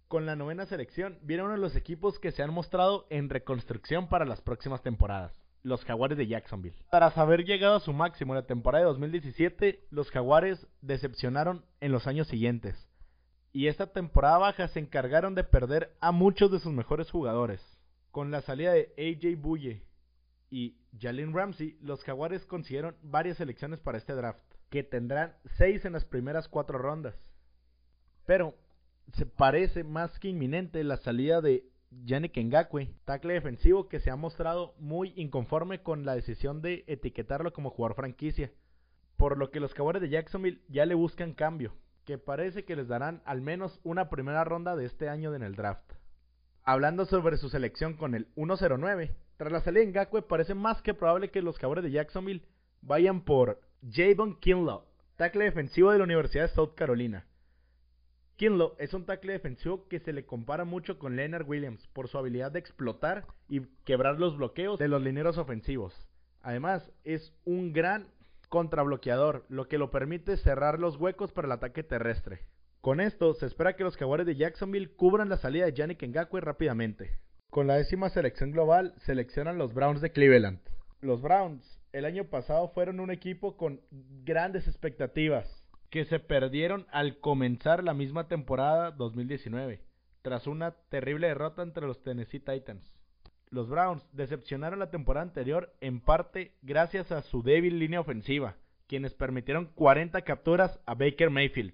Con 0.07 0.27
la 0.27 0.35
novena 0.35 0.67
selección 0.67 1.17
viene 1.23 1.41
uno 1.41 1.53
de 1.53 1.57
los 1.57 1.75
equipos 1.75 2.19
que 2.19 2.31
se 2.31 2.43
han 2.43 2.53
mostrado 2.53 3.07
en 3.09 3.29
reconstrucción 3.29 4.09
para 4.09 4.25
las 4.25 4.41
próximas 4.41 4.83
temporadas, 4.83 5.33
los 5.63 5.83
Jaguares 5.85 6.19
de 6.19 6.27
Jacksonville. 6.27 6.77
Tras 6.91 7.17
haber 7.17 7.45
llegado 7.45 7.77
a 7.77 7.79
su 7.79 7.93
máximo 7.93 8.33
en 8.33 8.41
la 8.41 8.45
temporada 8.45 8.83
de 8.83 8.91
2017, 8.91 9.87
los 9.89 10.11
Jaguares 10.11 10.67
decepcionaron 10.81 11.65
en 11.81 11.91
los 11.91 12.05
años 12.05 12.27
siguientes. 12.27 12.87
Y 13.53 13.69
esta 13.69 13.91
temporada 13.91 14.37
baja 14.37 14.67
se 14.67 14.79
encargaron 14.79 15.33
de 15.33 15.45
perder 15.45 15.97
a 15.99 16.11
muchos 16.11 16.51
de 16.51 16.59
sus 16.59 16.73
mejores 16.73 17.09
jugadores. 17.09 17.59
Con 18.11 18.29
la 18.29 18.41
salida 18.41 18.71
de 18.71 18.93
AJ 18.99 19.41
Buye 19.41 19.86
y 20.49 20.77
Jalen 20.99 21.33
Ramsey, 21.33 21.77
los 21.81 22.03
Jaguares 22.03 22.45
consiguieron 22.45 22.95
varias 23.01 23.37
selecciones 23.37 23.79
para 23.79 23.97
este 23.97 24.13
draft, 24.13 24.43
que 24.69 24.83
tendrán 24.83 25.35
seis 25.57 25.85
en 25.85 25.93
las 25.93 26.05
primeras 26.05 26.47
cuatro 26.47 26.77
rondas. 26.77 27.15
Pero 28.25 28.55
se 29.13 29.25
parece 29.25 29.83
más 29.83 30.17
que 30.19 30.29
inminente 30.29 30.83
la 30.83 30.97
salida 30.97 31.41
de 31.41 31.65
Yannick 31.89 32.37
Ngakwe, 32.37 32.93
tackle 33.05 33.33
defensivo 33.33 33.87
que 33.87 33.99
se 33.99 34.09
ha 34.09 34.15
mostrado 34.15 34.75
muy 34.79 35.13
inconforme 35.15 35.81
con 35.81 36.05
la 36.05 36.15
decisión 36.15 36.61
de 36.61 36.83
etiquetarlo 36.87 37.53
como 37.53 37.69
jugador 37.69 37.95
franquicia, 37.95 38.51
por 39.15 39.37
lo 39.37 39.49
que 39.49 39.59
los 39.59 39.73
Jaguares 39.73 40.01
de 40.01 40.09
Jacksonville 40.09 40.61
ya 40.67 40.85
le 40.85 40.95
buscan 40.95 41.33
cambio, 41.33 41.73
que 42.05 42.17
parece 42.17 42.65
que 42.65 42.75
les 42.75 42.87
darán 42.87 43.21
al 43.25 43.41
menos 43.41 43.79
una 43.83 44.09
primera 44.09 44.43
ronda 44.43 44.75
de 44.75 44.85
este 44.85 45.09
año 45.09 45.33
en 45.33 45.43
el 45.43 45.55
draft. 45.55 45.93
Hablando 46.63 47.05
sobre 47.05 47.37
su 47.37 47.49
selección 47.49 47.95
con 47.95 48.13
el 48.13 48.27
109, 48.35 49.15
tras 49.37 49.51
la 49.51 49.61
salida 49.61 49.85
de 49.85 49.91
Ngakwe 49.91 50.23
parece 50.23 50.55
más 50.55 50.81
que 50.81 50.93
probable 50.93 51.29
que 51.29 51.41
los 51.41 51.57
cabros 51.57 51.83
de 51.83 51.91
Jacksonville 51.91 52.43
vayan 52.81 53.21
por 53.21 53.61
Javon 53.89 54.39
Kinlaw, 54.39 54.83
tackle 55.15 55.45
defensivo 55.45 55.91
de 55.91 55.99
la 55.99 56.03
Universidad 56.03 56.43
de 56.43 56.55
South 56.55 56.73
Carolina. 56.75 57.25
Kinlaw 58.37 58.73
es 58.79 58.93
un 58.93 59.05
tackle 59.05 59.33
defensivo 59.33 59.87
que 59.87 59.99
se 59.99 60.13
le 60.13 60.25
compara 60.25 60.65
mucho 60.65 60.99
con 60.99 61.15
Leonard 61.15 61.47
Williams 61.47 61.87
por 61.87 62.07
su 62.07 62.17
habilidad 62.17 62.51
de 62.51 62.59
explotar 62.59 63.25
y 63.47 63.61
quebrar 63.83 64.19
los 64.19 64.37
bloqueos 64.37 64.79
de 64.79 64.87
los 64.87 65.01
lineros 65.01 65.37
ofensivos. 65.37 65.93
Además, 66.41 66.91
es 67.03 67.33
un 67.45 67.73
gran 67.73 68.07
contrabloqueador, 68.49 69.45
lo 69.49 69.67
que 69.67 69.77
lo 69.77 69.91
permite 69.91 70.37
cerrar 70.37 70.79
los 70.79 70.97
huecos 70.97 71.31
para 71.31 71.47
el 71.47 71.51
ataque 71.51 71.83
terrestre. 71.83 72.41
Con 72.81 73.01
esto, 73.01 73.33
se 73.33 73.47
espera 73.47 73.75
que 73.75 73.83
los 73.83 73.97
Jaguares 73.97 74.25
de 74.25 74.35
Jacksonville 74.35 74.95
cubran 74.95 75.29
la 75.29 75.37
salida 75.37 75.65
de 75.65 75.73
Yannick 75.73 76.03
Ngakwe 76.07 76.41
rápidamente. 76.41 77.17
Con 77.57 77.65
la 77.65 77.77
décima 77.77 78.11
selección 78.11 78.51
global, 78.51 78.93
seleccionan 78.97 79.57
los 79.57 79.73
Browns 79.73 79.99
de 79.99 80.11
Cleveland. 80.11 80.59
Los 81.01 81.23
Browns 81.23 81.81
el 81.91 82.05
año 82.05 82.25
pasado 82.25 82.69
fueron 82.69 82.99
un 82.99 83.09
equipo 83.09 83.57
con 83.57 83.81
grandes 84.23 84.67
expectativas, 84.67 85.65
que 85.89 86.05
se 86.05 86.19
perdieron 86.19 86.85
al 86.91 87.17
comenzar 87.19 87.83
la 87.83 87.95
misma 87.95 88.27
temporada 88.27 88.91
2019, 88.91 89.81
tras 90.21 90.45
una 90.45 90.75
terrible 90.89 91.29
derrota 91.29 91.63
entre 91.63 91.87
los 91.87 92.03
Tennessee 92.03 92.39
Titans. 92.39 92.93
Los 93.49 93.67
Browns 93.67 94.07
decepcionaron 94.11 94.77
la 94.77 94.91
temporada 94.91 95.25
anterior 95.25 95.73
en 95.81 95.99
parte 95.99 96.53
gracias 96.61 97.11
a 97.11 97.23
su 97.23 97.41
débil 97.41 97.79
línea 97.79 98.01
ofensiva, 98.01 98.57
quienes 98.85 99.15
permitieron 99.15 99.65
40 99.73 100.21
capturas 100.21 100.79
a 100.85 100.93
Baker 100.93 101.31
Mayfield, 101.31 101.73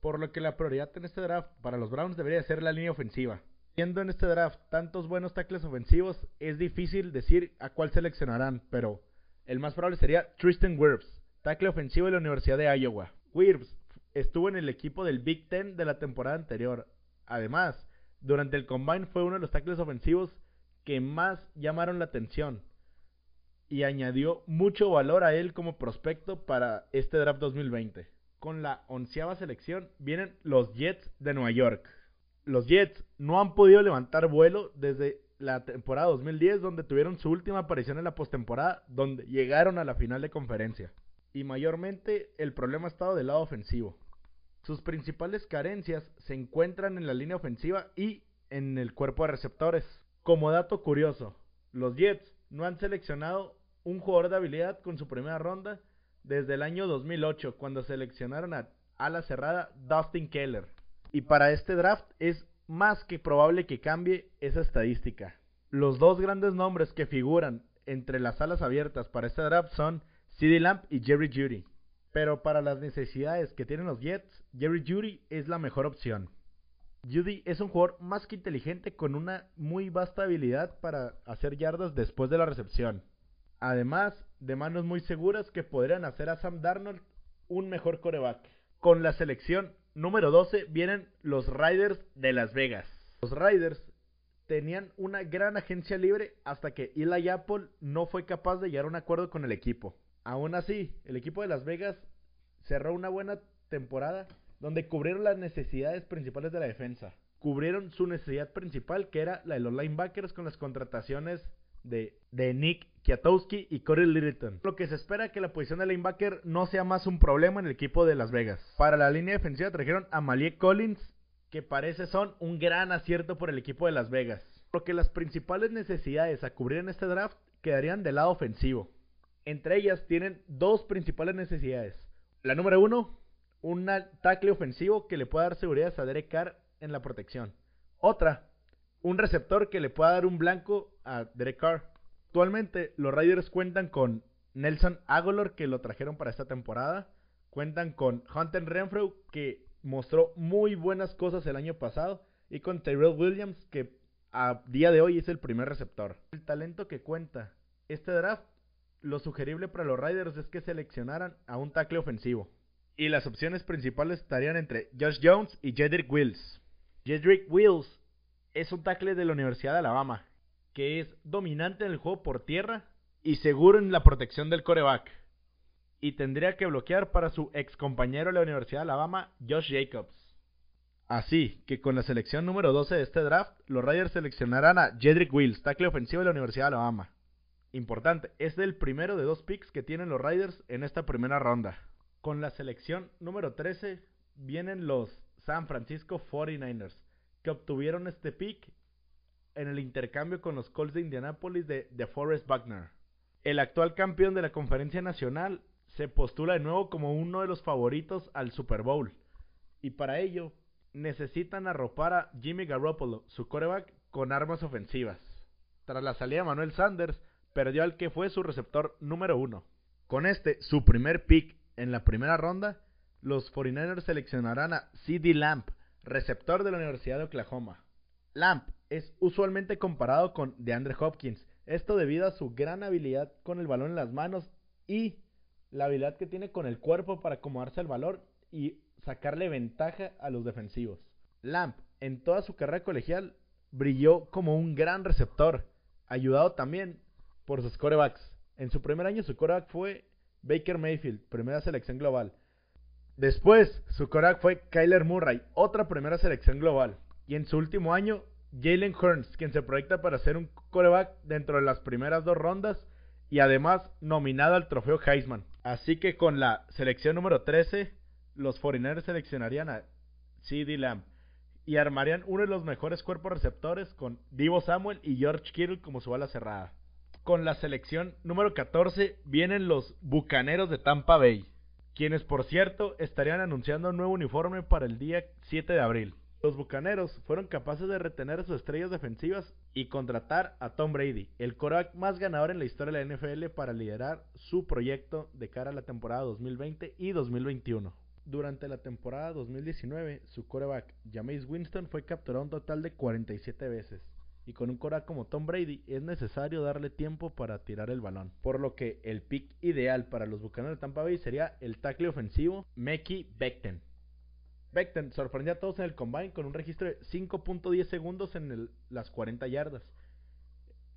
por 0.00 0.20
lo 0.20 0.30
que 0.30 0.40
la 0.40 0.56
prioridad 0.56 0.96
en 0.96 1.06
este 1.06 1.22
draft 1.22 1.48
para 1.60 1.76
los 1.76 1.90
Browns 1.90 2.16
debería 2.16 2.44
ser 2.44 2.62
la 2.62 2.70
línea 2.70 2.92
ofensiva. 2.92 3.42
Viendo 3.76 4.00
en 4.00 4.08
este 4.08 4.26
draft 4.26 4.60
tantos 4.70 5.08
buenos 5.08 5.34
tackles 5.34 5.64
ofensivos, 5.64 6.28
es 6.38 6.58
difícil 6.58 7.10
decir 7.10 7.56
a 7.58 7.70
cuál 7.70 7.90
seleccionarán, 7.90 8.62
pero 8.70 9.02
el 9.46 9.58
más 9.58 9.74
probable 9.74 9.96
sería 9.96 10.32
Tristan 10.36 10.78
Wirfs, 10.78 11.20
tackle 11.42 11.70
ofensivo 11.70 12.06
de 12.06 12.12
la 12.12 12.18
Universidad 12.18 12.56
de 12.56 12.78
Iowa. 12.78 13.12
Wirfs 13.32 13.76
estuvo 14.12 14.48
en 14.48 14.54
el 14.54 14.68
equipo 14.68 15.04
del 15.04 15.18
Big 15.18 15.48
Ten 15.48 15.76
de 15.76 15.84
la 15.84 15.98
temporada 15.98 16.36
anterior. 16.36 16.86
Además, 17.26 17.84
durante 18.20 18.56
el 18.56 18.64
combine 18.64 19.06
fue 19.06 19.24
uno 19.24 19.34
de 19.34 19.40
los 19.40 19.50
tackles 19.50 19.80
ofensivos 19.80 20.30
que 20.84 21.00
más 21.00 21.40
llamaron 21.56 21.98
la 21.98 22.04
atención 22.04 22.62
y 23.68 23.82
añadió 23.82 24.44
mucho 24.46 24.88
valor 24.90 25.24
a 25.24 25.34
él 25.34 25.52
como 25.52 25.78
prospecto 25.78 26.46
para 26.46 26.86
este 26.92 27.16
draft 27.16 27.40
2020. 27.40 28.08
Con 28.38 28.62
la 28.62 28.84
onceava 28.86 29.34
selección 29.34 29.90
vienen 29.98 30.38
los 30.44 30.72
Jets 30.74 31.10
de 31.18 31.34
Nueva 31.34 31.50
York. 31.50 31.88
Los 32.44 32.66
Jets 32.66 33.04
no 33.16 33.40
han 33.40 33.54
podido 33.54 33.80
levantar 33.80 34.26
vuelo 34.28 34.70
desde 34.74 35.22
la 35.38 35.64
temporada 35.64 36.08
2010, 36.08 36.60
donde 36.60 36.84
tuvieron 36.84 37.18
su 37.18 37.30
última 37.30 37.60
aparición 37.60 37.96
en 37.98 38.04
la 38.04 38.14
postemporada, 38.14 38.84
donde 38.86 39.24
llegaron 39.24 39.78
a 39.78 39.84
la 39.84 39.94
final 39.94 40.20
de 40.20 40.30
conferencia. 40.30 40.92
Y 41.32 41.44
mayormente 41.44 42.34
el 42.36 42.52
problema 42.52 42.86
ha 42.86 42.88
estado 42.88 43.14
del 43.14 43.28
lado 43.28 43.40
ofensivo. 43.40 43.98
Sus 44.62 44.82
principales 44.82 45.46
carencias 45.46 46.12
se 46.18 46.34
encuentran 46.34 46.98
en 46.98 47.06
la 47.06 47.14
línea 47.14 47.36
ofensiva 47.36 47.88
y 47.96 48.24
en 48.50 48.78
el 48.78 48.94
cuerpo 48.94 49.24
de 49.24 49.32
receptores. 49.32 50.00
Como 50.22 50.50
dato 50.50 50.82
curioso, 50.82 51.36
los 51.72 51.96
Jets 51.96 52.36
no 52.50 52.64
han 52.64 52.78
seleccionado 52.78 53.58
un 53.84 54.00
jugador 54.00 54.28
de 54.28 54.36
habilidad 54.36 54.80
con 54.80 54.96
su 54.98 55.08
primera 55.08 55.38
ronda 55.38 55.80
desde 56.22 56.54
el 56.54 56.62
año 56.62 56.86
2008, 56.86 57.56
cuando 57.56 57.82
seleccionaron 57.82 58.54
a 58.54 58.68
ala 58.96 59.22
cerrada 59.22 59.70
Dustin 59.76 60.28
Keller. 60.28 60.68
Y 61.14 61.20
para 61.20 61.52
este 61.52 61.76
draft 61.76 62.10
es 62.18 62.44
más 62.66 63.04
que 63.04 63.20
probable 63.20 63.66
que 63.66 63.78
cambie 63.78 64.32
esa 64.40 64.60
estadística. 64.60 65.36
Los 65.70 66.00
dos 66.00 66.20
grandes 66.20 66.54
nombres 66.54 66.92
que 66.92 67.06
figuran 67.06 67.62
entre 67.86 68.18
las 68.18 68.40
alas 68.40 68.62
abiertas 68.62 69.08
para 69.10 69.28
este 69.28 69.42
draft 69.42 69.72
son 69.74 70.02
CeeDee 70.40 70.58
Lamp 70.58 70.86
y 70.90 70.98
Jerry 70.98 71.30
Judy. 71.32 71.64
Pero 72.10 72.42
para 72.42 72.62
las 72.62 72.80
necesidades 72.80 73.52
que 73.52 73.64
tienen 73.64 73.86
los 73.86 74.00
Jets, 74.00 74.44
Jerry 74.58 74.82
Judy 74.84 75.24
es 75.30 75.46
la 75.46 75.60
mejor 75.60 75.86
opción. 75.86 76.30
Judy 77.04 77.44
es 77.46 77.60
un 77.60 77.68
jugador 77.68 77.96
más 78.00 78.26
que 78.26 78.34
inteligente 78.34 78.96
con 78.96 79.14
una 79.14 79.46
muy 79.54 79.90
vasta 79.90 80.24
habilidad 80.24 80.80
para 80.80 81.14
hacer 81.26 81.56
yardas 81.56 81.94
después 81.94 82.28
de 82.28 82.38
la 82.38 82.46
recepción. 82.46 83.04
Además 83.60 84.26
de 84.40 84.56
manos 84.56 84.84
muy 84.84 84.98
seguras 84.98 85.48
que 85.52 85.62
podrían 85.62 86.04
hacer 86.04 86.28
a 86.28 86.38
Sam 86.38 86.60
Darnold 86.60 87.02
un 87.46 87.68
mejor 87.68 88.00
coreback. 88.00 88.40
Con 88.80 89.04
la 89.04 89.12
selección 89.12 89.76
número 89.94 90.30
12 90.30 90.66
vienen 90.68 91.08
los 91.22 91.46
Riders 91.48 92.00
de 92.14 92.32
Las 92.32 92.52
Vegas. 92.52 92.86
Los 93.22 93.32
Riders 93.32 93.82
tenían 94.46 94.92
una 94.96 95.22
gran 95.22 95.56
agencia 95.56 95.96
libre 95.96 96.34
hasta 96.44 96.72
que 96.72 96.92
Eli 96.96 97.28
Apple 97.28 97.68
no 97.80 98.06
fue 98.06 98.26
capaz 98.26 98.56
de 98.56 98.68
llegar 98.68 98.84
a 98.84 98.88
un 98.88 98.96
acuerdo 98.96 99.30
con 99.30 99.44
el 99.44 99.52
equipo. 99.52 99.96
Aún 100.24 100.54
así, 100.54 100.94
el 101.04 101.16
equipo 101.16 101.42
de 101.42 101.48
Las 101.48 101.64
Vegas 101.64 101.96
cerró 102.64 102.92
una 102.92 103.08
buena 103.08 103.40
temporada 103.68 104.26
donde 104.60 104.88
cubrieron 104.88 105.24
las 105.24 105.38
necesidades 105.38 106.04
principales 106.04 106.52
de 106.52 106.60
la 106.60 106.66
defensa. 106.66 107.14
Cubrieron 107.38 107.92
su 107.92 108.06
necesidad 108.06 108.52
principal, 108.52 109.10
que 109.10 109.20
era 109.20 109.42
la 109.44 109.54
de 109.54 109.60
los 109.60 109.72
linebackers, 109.72 110.32
con 110.32 110.44
las 110.44 110.56
contrataciones 110.56 111.46
de, 111.84 112.14
Nick 112.32 112.86
Kiatowski 113.02 113.68
y 113.70 113.80
Corey 113.80 114.06
Littleton. 114.06 114.60
Lo 114.64 114.74
que 114.74 114.86
se 114.88 114.96
espera 114.96 115.30
que 115.30 115.40
la 115.40 115.52
posición 115.52 115.78
de 115.78 115.86
linebacker 115.86 116.40
no 116.44 116.66
sea 116.66 116.84
más 116.84 117.06
un 117.06 117.18
problema 117.18 117.60
en 117.60 117.66
el 117.66 117.72
equipo 117.72 118.06
de 118.06 118.14
Las 118.14 118.32
Vegas. 118.32 118.60
Para 118.76 118.96
la 118.96 119.10
línea 119.10 119.34
defensiva 119.34 119.70
trajeron 119.70 120.06
a 120.10 120.20
Malik 120.20 120.58
Collins, 120.58 120.98
que 121.50 121.62
parece 121.62 122.06
son 122.06 122.34
un 122.40 122.58
gran 122.58 122.90
acierto 122.90 123.38
por 123.38 123.50
el 123.50 123.58
equipo 123.58 123.86
de 123.86 123.92
Las 123.92 124.10
Vegas. 124.10 124.42
Lo 124.72 124.82
que 124.82 124.94
las 124.94 125.08
principales 125.10 125.70
necesidades 125.70 126.42
a 126.42 126.54
cubrir 126.54 126.78
en 126.80 126.88
este 126.88 127.06
draft 127.06 127.36
quedarían 127.62 128.02
del 128.02 128.16
lado 128.16 128.30
ofensivo. 128.30 128.90
Entre 129.44 129.76
ellas 129.76 130.06
tienen 130.08 130.42
dos 130.48 130.82
principales 130.84 131.34
necesidades. 131.34 131.94
La 132.42 132.54
número 132.54 132.80
uno, 132.80 133.20
un 133.60 133.88
tackle 134.20 134.50
ofensivo 134.50 135.06
que 135.06 135.16
le 135.16 135.26
pueda 135.26 135.48
dar 135.48 135.56
seguridad 135.56 135.94
a 135.98 136.04
Derek 136.04 136.28
Carr 136.28 136.58
en 136.80 136.92
la 136.92 137.02
protección. 137.02 137.54
Otra, 137.98 138.48
un 139.04 139.18
receptor 139.18 139.68
que 139.68 139.80
le 139.80 139.90
pueda 139.90 140.12
dar 140.12 140.24
un 140.24 140.38
blanco 140.38 140.90
a 141.04 141.26
Derek 141.34 141.58
Carr. 141.58 141.92
Actualmente 142.28 142.94
los 142.96 143.12
Raiders 143.12 143.50
cuentan 143.50 143.88
con 143.88 144.24
Nelson 144.54 144.98
Aguilar 145.06 145.54
que 145.54 145.66
lo 145.66 145.82
trajeron 145.82 146.16
para 146.16 146.30
esta 146.30 146.46
temporada. 146.46 147.12
Cuentan 147.50 147.92
con 147.92 148.24
Hunter 148.34 148.64
Renfrew 148.64 149.14
que 149.30 149.66
mostró 149.82 150.32
muy 150.36 150.74
buenas 150.74 151.14
cosas 151.14 151.44
el 151.46 151.56
año 151.56 151.74
pasado. 151.74 152.26
Y 152.48 152.60
con 152.60 152.82
Tyrell 152.82 153.14
Williams 153.18 153.62
que 153.70 153.94
a 154.32 154.62
día 154.68 154.90
de 154.90 155.02
hoy 155.02 155.18
es 155.18 155.28
el 155.28 155.38
primer 155.38 155.68
receptor. 155.68 156.16
El 156.32 156.42
talento 156.42 156.88
que 156.88 157.02
cuenta 157.02 157.52
este 157.88 158.10
draft, 158.10 158.44
lo 159.02 159.18
sugerible 159.18 159.68
para 159.68 159.84
los 159.84 160.00
Raiders 160.00 160.34
es 160.38 160.46
que 160.48 160.62
seleccionaran 160.62 161.36
a 161.46 161.58
un 161.58 161.72
tackle 161.72 161.98
ofensivo. 161.98 162.48
Y 162.96 163.10
las 163.10 163.26
opciones 163.26 163.64
principales 163.64 164.20
estarían 164.20 164.56
entre 164.56 164.88
Josh 164.98 165.18
Jones 165.22 165.58
y 165.60 165.74
Jedrick 165.74 166.10
Wills. 166.10 166.62
Jedrick 167.04 167.52
Wills 167.52 168.00
es 168.54 168.72
un 168.72 168.82
tackle 168.82 169.14
de 169.14 169.24
la 169.24 169.32
Universidad 169.32 169.72
de 169.72 169.80
Alabama, 169.80 170.24
que 170.72 171.00
es 171.00 171.08
dominante 171.24 171.84
en 171.84 171.92
el 171.92 171.98
juego 171.98 172.22
por 172.22 172.44
tierra 172.44 172.84
y 173.22 173.36
seguro 173.36 173.78
en 173.78 173.92
la 173.92 174.04
protección 174.04 174.48
del 174.48 174.62
coreback. 174.62 175.10
Y 176.00 176.12
tendría 176.12 176.56
que 176.56 176.66
bloquear 176.66 177.10
para 177.10 177.30
su 177.30 177.50
ex 177.52 177.76
compañero 177.76 178.30
de 178.30 178.34
la 178.34 178.42
Universidad 178.42 178.80
de 178.80 178.90
Alabama, 178.90 179.32
Josh 179.46 179.72
Jacobs. 179.72 180.14
Así 181.08 181.62
que 181.66 181.80
con 181.80 181.94
la 181.94 182.02
selección 182.02 182.46
número 182.46 182.72
12 182.72 182.94
de 182.94 183.02
este 183.02 183.20
draft, 183.20 183.58
los 183.66 183.84
Raiders 183.84 184.12
seleccionarán 184.12 184.78
a 184.78 184.96
Jedrick 184.98 185.32
Wills, 185.32 185.62
tackle 185.62 185.88
ofensivo 185.88 186.20
de 186.20 186.26
la 186.26 186.30
Universidad 186.30 186.66
de 186.66 186.76
Alabama. 186.76 187.10
Importante, 187.72 188.30
es 188.38 188.56
el 188.58 188.76
primero 188.76 189.16
de 189.16 189.24
dos 189.24 189.42
picks 189.42 189.72
que 189.72 189.82
tienen 189.82 190.08
los 190.08 190.20
Raiders 190.20 190.62
en 190.68 190.84
esta 190.84 191.04
primera 191.04 191.38
ronda. 191.38 191.78
Con 192.20 192.40
la 192.40 192.50
selección 192.50 193.10
número 193.20 193.54
13 193.54 194.00
vienen 194.36 194.86
los 194.86 195.10
San 195.44 195.66
Francisco 195.66 196.24
49ers, 196.30 196.96
que 197.44 197.50
obtuvieron 197.50 198.08
este 198.08 198.32
pick 198.32 198.72
en 199.54 199.68
el 199.68 199.78
intercambio 199.78 200.40
con 200.40 200.56
los 200.56 200.70
Colts 200.70 200.94
de 200.94 201.02
Indianapolis 201.02 201.68
de, 201.68 201.86
de 201.90 202.06
Forrest 202.08 202.48
Buckner. 202.48 202.88
El 203.44 203.60
actual 203.60 203.94
campeón 203.94 204.34
de 204.34 204.42
la 204.42 204.50
conferencia 204.50 205.02
nacional 205.02 205.62
se 205.88 206.08
postula 206.08 206.54
de 206.54 206.60
nuevo 206.60 206.88
como 206.88 207.14
uno 207.14 207.42
de 207.42 207.46
los 207.46 207.62
favoritos 207.62 208.30
al 208.32 208.50
Super 208.50 208.82
Bowl. 208.82 209.12
Y 209.82 209.90
para 209.90 210.18
ello 210.18 210.52
necesitan 210.94 211.66
arropar 211.66 212.14
a 212.14 212.30
Jimmy 212.40 212.64
Garoppolo, 212.64 213.24
su 213.28 213.46
coreback, 213.46 213.92
con 214.10 214.32
armas 214.32 214.62
ofensivas. 214.62 215.20
Tras 215.84 216.02
la 216.02 216.14
salida 216.14 216.40
de 216.40 216.46
Manuel 216.46 216.72
Sanders, 216.72 217.20
perdió 217.52 217.82
al 217.82 217.96
que 217.96 218.08
fue 218.08 218.30
su 218.30 218.42
receptor 218.42 218.96
número 219.00 219.36
uno. 219.36 219.64
Con 220.06 220.24
este, 220.24 220.60
su 220.62 220.84
primer 220.84 221.26
pick 221.26 221.56
en 221.76 221.92
la 221.92 222.04
primera 222.04 222.38
ronda, 222.38 222.80
los 223.20 223.52
49ers 223.52 224.02
seleccionarán 224.02 224.72
a 224.72 224.88
CD 225.04 225.34
Lamp, 225.34 225.68
receptor 226.04 226.64
de 226.64 226.70
la 226.70 226.76
Universidad 226.78 227.18
de 227.18 227.24
Oklahoma. 227.24 227.84
Lamp 228.34 228.68
es 228.90 229.14
usualmente 229.20 229.78
comparado 229.78 230.32
con 230.32 230.54
DeAndre 230.58 230.94
Hopkins, 230.98 231.46
esto 231.66 231.96
debido 231.96 232.26
a 232.26 232.32
su 232.32 232.54
gran 232.54 232.82
habilidad 232.82 233.32
con 233.42 233.58
el 233.58 233.66
balón 233.66 233.90
en 233.90 233.96
las 233.96 234.12
manos 234.12 234.50
y 234.86 235.20
la 235.70 235.86
habilidad 235.86 236.16
que 236.16 236.26
tiene 236.26 236.50
con 236.50 236.66
el 236.66 236.78
cuerpo 236.78 237.20
para 237.20 237.36
acomodarse 237.36 237.80
al 237.80 237.86
valor 237.86 238.24
y 238.52 238.80
sacarle 239.04 239.48
ventaja 239.48 240.12
a 240.20 240.30
los 240.30 240.44
defensivos. 240.44 241.00
Lamp 241.42 241.76
en 242.00 242.22
toda 242.22 242.42
su 242.42 242.54
carrera 242.54 242.84
colegial 242.84 243.34
brilló 243.70 244.26
como 244.30 244.56
un 244.56 244.74
gran 244.74 245.04
receptor, 245.04 245.66
ayudado 246.06 246.52
también 246.52 247.00
por 247.44 247.62
sus 247.62 247.76
corebacks. 247.76 248.32
En 248.56 248.70
su 248.70 248.82
primer 248.82 249.06
año 249.06 249.22
su 249.22 249.36
coreback 249.36 249.68
fue 249.68 250.04
Baker 250.42 250.78
Mayfield, 250.78 251.20
primera 251.28 251.60
selección 251.60 251.98
global. 251.98 252.32
Después, 253.16 253.82
su 253.90 254.08
coreback 254.08 254.40
fue 254.40 254.62
Kyler 254.70 255.04
Murray, 255.04 255.42
otra 255.54 255.86
primera 255.86 256.18
selección 256.18 256.58
global. 256.58 256.98
Y 257.26 257.36
en 257.36 257.46
su 257.46 257.56
último 257.56 257.94
año, 257.94 258.22
Jalen 258.60 258.94
Hurns, 258.94 259.36
quien 259.36 259.52
se 259.52 259.62
proyecta 259.62 260.02
para 260.02 260.18
ser 260.18 260.36
un 260.36 260.50
coreback 260.70 261.10
dentro 261.24 261.56
de 261.56 261.62
las 261.62 261.80
primeras 261.80 262.24
dos 262.24 262.36
rondas 262.36 262.86
y 263.30 263.40
además 263.40 263.90
nominado 264.00 264.54
al 264.54 264.68
trofeo 264.68 265.00
Heisman. 265.04 265.44
Así 265.62 265.96
que 265.96 266.16
con 266.16 266.40
la 266.40 266.66
selección 266.70 267.14
número 267.14 267.42
13, 267.42 267.92
los 268.34 268.58
49 268.60 269.02
seleccionarían 269.02 269.68
a 269.68 269.82
CD 270.42 270.76
Lamb 270.76 271.02
y 271.66 271.76
armarían 271.76 272.22
uno 272.26 272.42
de 272.42 272.48
los 272.48 272.64
mejores 272.64 273.02
cuerpos 273.02 273.32
receptores 273.32 273.94
con 273.94 274.18
Divo 274.30 274.60
Samuel 274.60 275.00
y 275.02 275.16
George 275.16 275.52
Kittle 275.52 275.80
como 275.80 276.00
su 276.00 276.14
ala 276.14 276.26
cerrada. 276.26 276.72
Con 277.22 277.44
la 277.44 277.54
selección 277.54 278.14
número 278.22 278.52
14 278.52 279.16
vienen 279.24 279.66
los 279.66 279.94
Bucaneros 280.02 280.68
de 280.68 280.78
Tampa 280.78 281.16
Bay, 281.16 281.46
quienes 281.94 282.24
por 282.24 282.44
cierto 282.44 282.96
estarían 282.98 283.40
anunciando 283.40 283.90
un 283.90 283.96
nuevo 283.96 284.12
uniforme 284.12 284.62
para 284.62 284.86
el 284.86 284.98
día 284.98 285.24
7 285.42 285.72
de 285.72 285.80
abril. 285.80 286.14
Los 286.42 286.56
Bucaneros 286.56 287.22
fueron 287.24 287.46
capaces 287.46 287.88
de 287.88 287.98
retener 287.98 288.40
a 288.40 288.44
sus 288.44 288.56
estrellas 288.56 288.90
defensivas 288.90 289.54
y 289.72 289.86
contratar 289.86 290.56
a 290.60 290.70
Tom 290.70 290.92
Brady, 290.92 291.30
el 291.38 291.56
coreback 291.56 291.94
más 291.94 292.18
ganador 292.18 292.50
en 292.50 292.58
la 292.58 292.66
historia 292.66 292.98
de 292.98 293.04
la 293.04 293.16
NFL 293.16 293.46
para 293.54 293.72
liderar 293.72 294.24
su 294.34 294.66
proyecto 294.66 295.30
de 295.32 295.48
cara 295.48 295.70
a 295.70 295.74
la 295.74 295.82
temporada 295.82 296.22
2020 296.22 296.94
y 296.98 297.12
2021. 297.12 297.94
Durante 298.26 298.68
la 298.68 298.78
temporada 298.78 299.32
2019, 299.32 300.22
su 300.26 300.46
coreback, 300.46 300.92
Jameis 301.10 301.46
Winston, 301.46 301.88
fue 301.88 302.04
capturado 302.04 302.42
un 302.42 302.50
total 302.50 302.82
de 302.82 302.92
47 302.92 303.68
veces. 303.68 304.02
Y 304.46 304.52
con 304.52 304.68
un 304.70 304.76
coreback 304.76 305.06
como 305.06 305.26
Tom 305.26 305.46
Brady 305.46 305.82
es 305.86 306.02
necesario 306.02 306.62
darle 306.62 306.90
tiempo 306.90 307.34
para 307.34 307.64
tirar 307.64 307.90
el 307.90 308.00
balón. 308.00 308.32
Por 308.42 308.60
lo 308.60 308.74
que 308.74 309.00
el 309.02 309.22
pick 309.22 309.50
ideal 309.62 310.06
para 310.06 310.26
los 310.26 310.42
Bucaneros 310.42 310.76
de 310.76 310.80
Tampa 310.80 311.02
Bay 311.02 311.18
sería 311.18 311.56
el 311.60 311.78
tackle 311.78 312.08
ofensivo 312.08 312.66
Mekhi 312.76 313.30
Becton. 313.38 313.80
Becton 314.72 315.12
sorprendió 315.12 315.52
a 315.52 315.60
todos 315.60 315.78
en 315.78 315.84
el 315.84 315.94
combine 315.94 316.32
con 316.32 316.46
un 316.46 316.52
registro 316.52 316.88
de 316.88 316.98
5.10 317.00 317.84
segundos 317.84 318.34
en 318.34 318.68
las 318.90 319.10
40 319.10 319.46
yardas, 319.46 319.82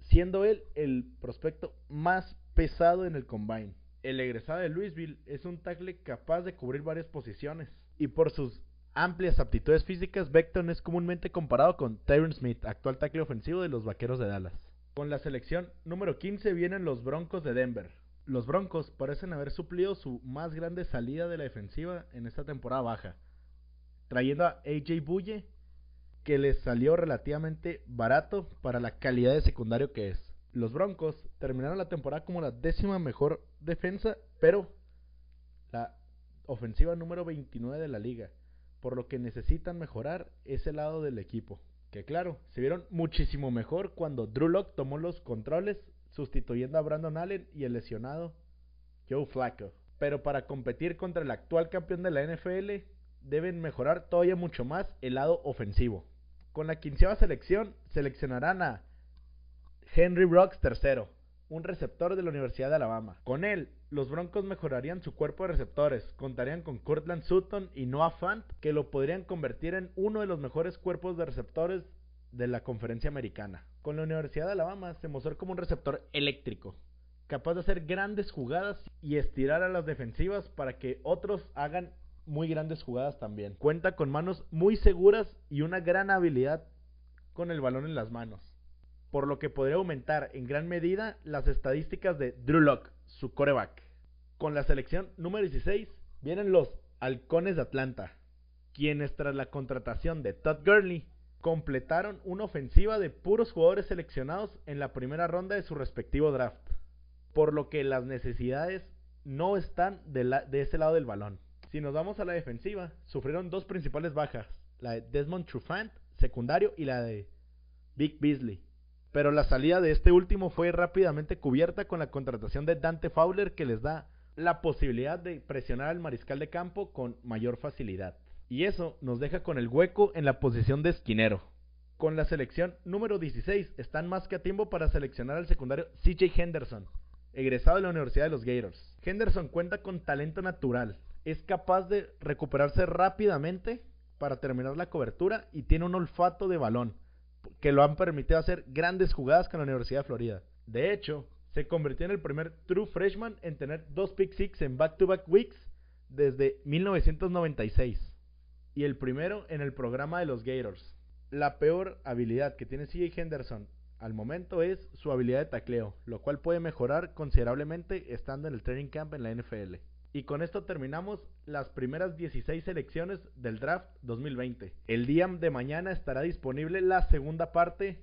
siendo 0.01 0.46
él 0.46 0.63
el 0.75 1.13
prospecto 1.22 1.75
más 1.88 2.36
pesado 2.56 3.06
en 3.06 3.16
el 3.16 3.27
combine. 3.27 3.75
El 4.01 4.20
egresado 4.20 4.60
de 4.60 4.70
Louisville 4.70 5.20
es 5.25 5.46
un 5.46 5.60
tackle 5.60 5.98
capaz 6.01 6.42
de 6.42 6.56
cubrir 6.56 6.82
varias 6.82 7.06
posiciones 7.06 7.70
y 8.00 8.08
por 8.08 8.32
sus 8.32 8.62
amplias 9.04 9.39
aptitudes 9.39 9.84
físicas, 9.84 10.32
Becton 10.32 10.70
es 10.70 10.82
comúnmente 10.82 11.32
comparado 11.32 11.77
con 11.77 11.98
Tyron 11.98 12.34
Smith, 12.34 12.66
actual 12.66 12.98
tackle 12.98 13.22
ofensivo 13.22 13.62
de 13.62 13.70
los 13.70 13.84
Vaqueros 13.84 14.20
de 14.20 14.27
Dallas. 14.27 14.54
Con 14.96 15.10
la 15.10 15.20
selección 15.20 15.70
número 15.86 16.18
15 16.18 16.54
vienen 16.54 16.86
los 16.86 17.04
Broncos 17.04 17.44
de 17.44 17.54
Denver. 17.54 17.92
Los 18.25 18.46
Broncos 18.46 18.92
parecen 18.92 19.34
haber 19.34 19.51
suplido 19.51 19.96
su 19.96 20.20
más 20.24 20.54
grande 20.54 20.86
salida 20.86 21.27
de 21.27 21.38
la 21.38 21.44
defensiva 21.44 22.06
en 22.13 22.27
esta 22.27 22.44
temporada 22.44 22.82
baja 22.82 23.16
trayendo 24.08 24.46
a 24.46 24.62
AJ 24.66 25.04
Bulle, 25.04 25.46
que 26.24 26.38
les 26.38 26.60
salió 26.60 26.96
relativamente 26.96 27.84
barato 27.88 28.50
para 28.62 28.80
la 28.80 29.00
calidad 29.00 29.34
de 29.34 29.42
secundario 29.42 29.94
que 29.94 30.10
es. 30.10 30.34
Los 30.51 30.74
Broncos 30.74 31.16
terminaron 31.39 31.77
la 31.77 31.89
temporada 31.89 32.25
como 32.25 32.42
la 32.42 32.51
décima 32.51 33.00
mejor 33.00 33.46
defensa, 33.60 34.18
pero 34.39 34.70
la 35.72 35.96
ofensiva 36.46 36.96
número 36.96 37.25
29 37.25 37.80
de 37.82 37.88
la 37.88 38.00
liga, 38.00 38.32
por 38.82 38.96
lo 38.96 39.08
que 39.08 39.20
necesitan 39.20 39.78
mejorar 39.80 40.32
ese 40.46 40.74
lado 40.74 41.02
del 41.02 41.20
equipo. 41.20 41.60
Que 41.92 42.04
claro, 42.04 42.40
se 42.50 42.62
vieron 42.62 42.86
muchísimo 42.90 43.52
mejor 43.52 43.94
cuando 43.94 44.28
Drew 44.28 44.50
Locke 44.50 44.76
tomó 44.76 44.98
los 44.98 45.22
controles, 45.22 45.78
sustituyendo 46.12 46.78
a 46.78 46.82
Brandon 46.82 47.18
Allen 47.18 47.48
y 47.54 47.64
el 47.64 47.74
lesionado 47.74 48.34
Joe 49.10 49.26
Flacco. 49.26 49.74
Pero 49.98 50.22
para 50.24 50.46
competir 50.46 50.98
contra 50.98 51.24
el 51.24 51.32
actual 51.32 51.70
campeón 51.70 52.04
de 52.04 52.12
la 52.12 52.24
NFL, 52.24 52.86
deben 53.22 53.62
mejorar 53.62 54.10
todavía 54.10 54.36
mucho 54.36 54.66
más 54.66 54.94
el 55.02 55.16
lado 55.16 55.42
ofensivo. 55.44 56.06
Con 56.52 56.68
la 56.68 56.80
quinceava 56.80 57.16
selección 57.16 57.76
seleccionarán 57.88 58.62
a 58.62 58.84
Henry 59.96 60.26
Brooks 60.26 60.60
III, 60.64 61.04
un 61.50 61.63
receptor 61.63 62.16
de 62.16 62.24
la 62.24 62.30
Universidad 62.30 62.70
de 62.70 62.75
Alabama. 62.75 63.18
Con 63.24 63.46
él, 63.46 63.70
los 63.89 64.10
Broncos 64.10 64.44
mejorarían 64.44 65.01
su 65.01 65.16
cuerpo 65.16 65.44
de 65.44 65.54
receptores, 65.54 66.04
contarían 66.18 66.62
con 66.62 66.77
Cortland 66.77 67.24
Sutton 67.24 67.70
y 67.74 67.86
Noah 67.86 68.12
Fant, 68.12 68.46
que 68.60 68.74
lo 68.74 68.89
podrían 68.92 69.24
convertir 69.24 69.74
en 69.74 69.92
uno 69.96 70.22
de 70.22 70.27
los 70.27 70.39
mejores 70.39 70.77
cuerpos 70.77 71.18
de 71.18 71.25
receptores 71.25 71.84
de 72.32 72.48
la 72.48 72.63
conferencia 72.63 73.10
americana. 73.10 73.66
Con 73.82 73.96
la 73.96 74.04
Universidad 74.04 74.48
de 74.48 74.51
Alabama 74.54 74.94
se 74.96 75.08
mostró 75.08 75.38
como 75.38 75.54
un 75.54 75.58
receptor 75.58 76.08
eléctrico, 76.12 76.75
capaz 77.27 77.54
de 77.54 77.62
hacer 77.62 77.86
grandes 77.86 78.32
jugadas 78.32 78.77
y 79.01 79.16
estirar 79.16 79.63
a 79.63 79.69
las 79.69 79.86
defensivas 79.86 80.50
para 80.50 80.78
que 80.78 81.00
otros 81.04 81.48
hagan 81.56 81.93
muy 82.26 82.50
grandes 82.50 82.84
jugadas 82.84 83.17
también. 83.19 83.56
Cuenta 83.56 83.95
con 83.95 84.10
manos 84.10 84.43
muy 84.52 84.76
seguras 84.76 85.34
y 85.50 85.62
una 85.62 85.80
gran 85.80 86.10
habilidad 86.10 86.65
con 87.32 87.52
el 87.52 87.62
balón 87.62 87.86
en 87.86 87.95
las 87.95 88.12
manos. 88.12 88.57
Por 89.12 89.28
lo 89.28 89.39
que 89.39 89.50
podría 89.50 89.76
aumentar 89.76 90.30
en 90.34 90.48
gran 90.48 90.67
medida 90.67 91.17
las 91.24 91.48
estadísticas 91.48 92.20
de 92.20 92.34
Drew 92.34 92.60
Locke, 92.60 92.91
su 93.06 93.34
coreback. 93.34 93.84
Con 94.38 94.54
la 94.54 94.63
selección 94.63 95.10
número 95.17 95.43
16 95.43 95.89
vienen 96.22 96.52
los 96.52 96.74
Halcones 97.00 97.56
de 97.56 97.62
Atlanta, 97.62 98.17
quienes 98.74 99.15
tras 99.15 99.34
la 99.34 99.48
contratación 99.48 100.24
de 100.24 100.34
Todd 100.34 100.60
Gurley 100.65 101.08
completaron 101.41 102.20
una 102.26 102.43
ofensiva 102.43 103.00
de 103.00 103.10
puros 103.10 103.52
jugadores 103.52 103.86
seleccionados 103.86 104.60
en 104.65 104.80
la 104.80 104.93
primera 104.93 105.28
ronda 105.28 105.56
de 105.56 105.63
su 105.63 105.76
respectivo 105.76 106.32
draft. 106.32 106.70
Por 107.34 107.54
lo 107.54 107.70
que 107.70 107.84
las 107.84 108.06
necesidades 108.06 108.84
no 109.24 109.58
están 109.58 110.02
de, 110.06 110.24
de 110.50 110.62
ese 110.62 110.78
lado 110.78 110.93
del 110.96 111.06
balón. 111.06 111.39
Si 111.72 111.82
nos 111.82 111.93
vamos 111.93 112.20
a 112.20 112.26
la 112.26 112.34
defensiva, 112.34 112.93
sufrieron 113.06 113.50
dos 113.50 113.65
principales 113.65 114.13
bajas, 114.13 114.48
la 114.80 114.91
de 114.91 115.02
Desmond 115.02 115.46
Trufant, 115.46 115.91
secundario, 116.15 116.74
y 116.78 116.86
la 116.86 117.02
de 117.02 117.30
Vic 117.96 118.20
Beasley. 118.20 118.63
Pero 119.17 119.32
la 119.32 119.45
salida 119.45 119.82
de 119.82 119.89
este 119.89 120.12
último 120.12 120.51
fue 120.51 120.71
rápidamente 120.71 121.39
cubierta 121.39 121.86
con 121.86 121.97
la 121.97 122.12
contratación 122.12 122.67
de 122.67 122.75
Dante 122.75 123.10
Fowler 123.10 123.56
que 123.56 123.65
les 123.65 123.82
da 123.82 124.08
la 124.36 124.62
posibilidad 124.62 125.17
de 125.17 125.41
presionar 125.41 125.88
al 125.88 125.99
mariscal 125.99 126.38
de 126.38 126.51
campo 126.51 126.91
con 126.93 127.17
mayor 127.23 127.58
facilidad. 127.58 128.15
Y 128.47 128.65
eso 128.65 128.95
nos 129.01 129.19
deja 129.19 129.41
con 129.41 129.58
el 129.58 129.69
hueco 129.69 130.12
en 130.13 130.23
la 130.23 130.39
posición 130.39 130.84
de 130.84 130.91
esquinero. 130.91 131.41
Con 131.97 132.15
la 132.15 132.25
selección 132.25 132.75
número 132.86 133.17
16 133.17 133.73
están 133.77 134.08
más 134.08 134.27
que 134.27 134.36
a 134.36 134.43
tiempo 134.43 134.69
para 134.69 134.88
seleccionar 134.88 135.38
al 135.38 135.47
secundario 135.47 135.88
CJ 136.03 136.39
Henderson, 136.39 136.86
egresado 137.34 137.77
de 137.77 137.82
la 137.82 137.89
Universidad 137.89 138.25
de 138.25 138.30
los 138.30 138.45
Gators. 138.45 138.99
Henderson 139.01 139.47
cuenta 139.47 139.82
con 139.82 139.99
talento 139.99 140.43
natural, 140.43 140.99
es 141.25 141.41
capaz 141.41 141.89
de 141.89 142.12
recuperarse 142.21 142.86
rápidamente 142.86 143.82
para 144.19 144.39
terminar 144.39 144.77
la 144.77 144.91
cobertura 144.91 145.47
y 145.53 145.63
tiene 145.63 145.86
un 145.86 145.95
olfato 145.95 146.47
de 146.47 146.58
balón 146.58 146.93
que 147.60 147.72
lo 147.72 147.84
han 147.84 147.96
permitido 147.96 148.40
hacer 148.40 148.64
grandes 148.68 149.14
jugadas 149.14 149.50
con 149.50 149.60
la 149.60 149.66
Universidad 149.66 150.02
de 150.02 150.08
Florida. 150.08 150.44
De 150.66 150.92
hecho, 150.94 151.28
se 151.54 151.68
convirtió 151.68 152.06
en 152.06 152.12
el 152.12 152.22
primer 152.22 152.52
true 152.66 152.86
freshman 152.86 153.38
en 153.42 153.58
tener 153.58 153.86
dos 153.90 154.12
pick 154.12 154.34
six 154.34 154.62
en 154.62 154.78
back-to-back 154.78 155.28
weeks 155.28 155.56
desde 156.10 156.62
1996 156.66 158.14
y 158.76 158.84
el 158.84 158.98
primero 158.98 159.46
en 159.50 159.62
el 159.62 159.74
programa 159.74 160.20
de 160.20 160.28
los 160.28 160.44
Gators. 160.44 160.96
La 161.32 161.58
peor 161.58 162.00
habilidad 162.04 162.56
que 162.56 162.66
tiene 162.66 162.86
CJ 162.86 163.20
Henderson 163.20 163.68
al 164.00 164.14
momento 164.14 164.62
es 164.62 164.88
su 164.94 165.12
habilidad 165.12 165.40
de 165.40 165.46
tacleo, 165.46 165.96
lo 166.06 166.22
cual 166.22 166.40
puede 166.40 166.60
mejorar 166.60 167.14
considerablemente 167.14 168.14
estando 168.14 168.48
en 168.48 168.54
el 168.54 168.62
training 168.62 168.90
camp 168.90 169.14
en 169.16 169.24
la 169.24 169.34
NFL. 169.34 169.76
Y 170.17 170.23
con 170.23 170.41
esto 170.41 170.63
terminamos 170.63 171.19
las 171.45 171.69
primeras 171.69 172.17
16 172.17 172.63
selecciones 172.63 173.19
del 173.36 173.60
draft 173.60 173.86
2020. 174.01 174.73
El 174.88 175.06
día 175.06 175.27
de 175.27 175.51
mañana 175.51 175.91
estará 175.91 176.21
disponible 176.21 176.82
la 176.82 177.08
segunda 177.10 177.51
parte 177.51 178.01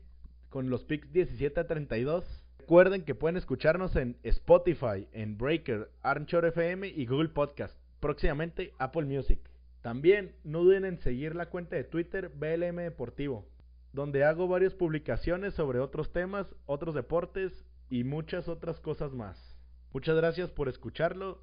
con 0.48 0.70
los 0.70 0.84
picks 0.84 1.12
17 1.12 1.58
a 1.58 1.66
32. 1.66 2.24
Recuerden 2.60 3.02
que 3.02 3.16
pueden 3.16 3.36
escucharnos 3.36 3.96
en 3.96 4.16
Spotify, 4.22 5.08
en 5.10 5.36
Breaker, 5.36 5.90
Arnchor 6.02 6.44
FM 6.44 6.86
y 6.86 7.04
Google 7.04 7.30
Podcast. 7.30 7.76
Próximamente 7.98 8.74
Apple 8.78 9.06
Music. 9.06 9.40
También 9.82 10.36
no 10.44 10.62
duden 10.62 10.84
en 10.84 11.00
seguir 11.00 11.34
la 11.34 11.46
cuenta 11.46 11.74
de 11.74 11.82
Twitter 11.82 12.28
BLM 12.28 12.76
Deportivo, 12.76 13.44
donde 13.92 14.22
hago 14.22 14.46
varias 14.46 14.74
publicaciones 14.74 15.54
sobre 15.54 15.80
otros 15.80 16.12
temas, 16.12 16.46
otros 16.66 16.94
deportes 16.94 17.64
y 17.90 18.04
muchas 18.04 18.46
otras 18.46 18.78
cosas 18.78 19.12
más. 19.12 19.56
Muchas 19.92 20.14
gracias 20.14 20.50
por 20.50 20.68
escucharlo 20.68 21.42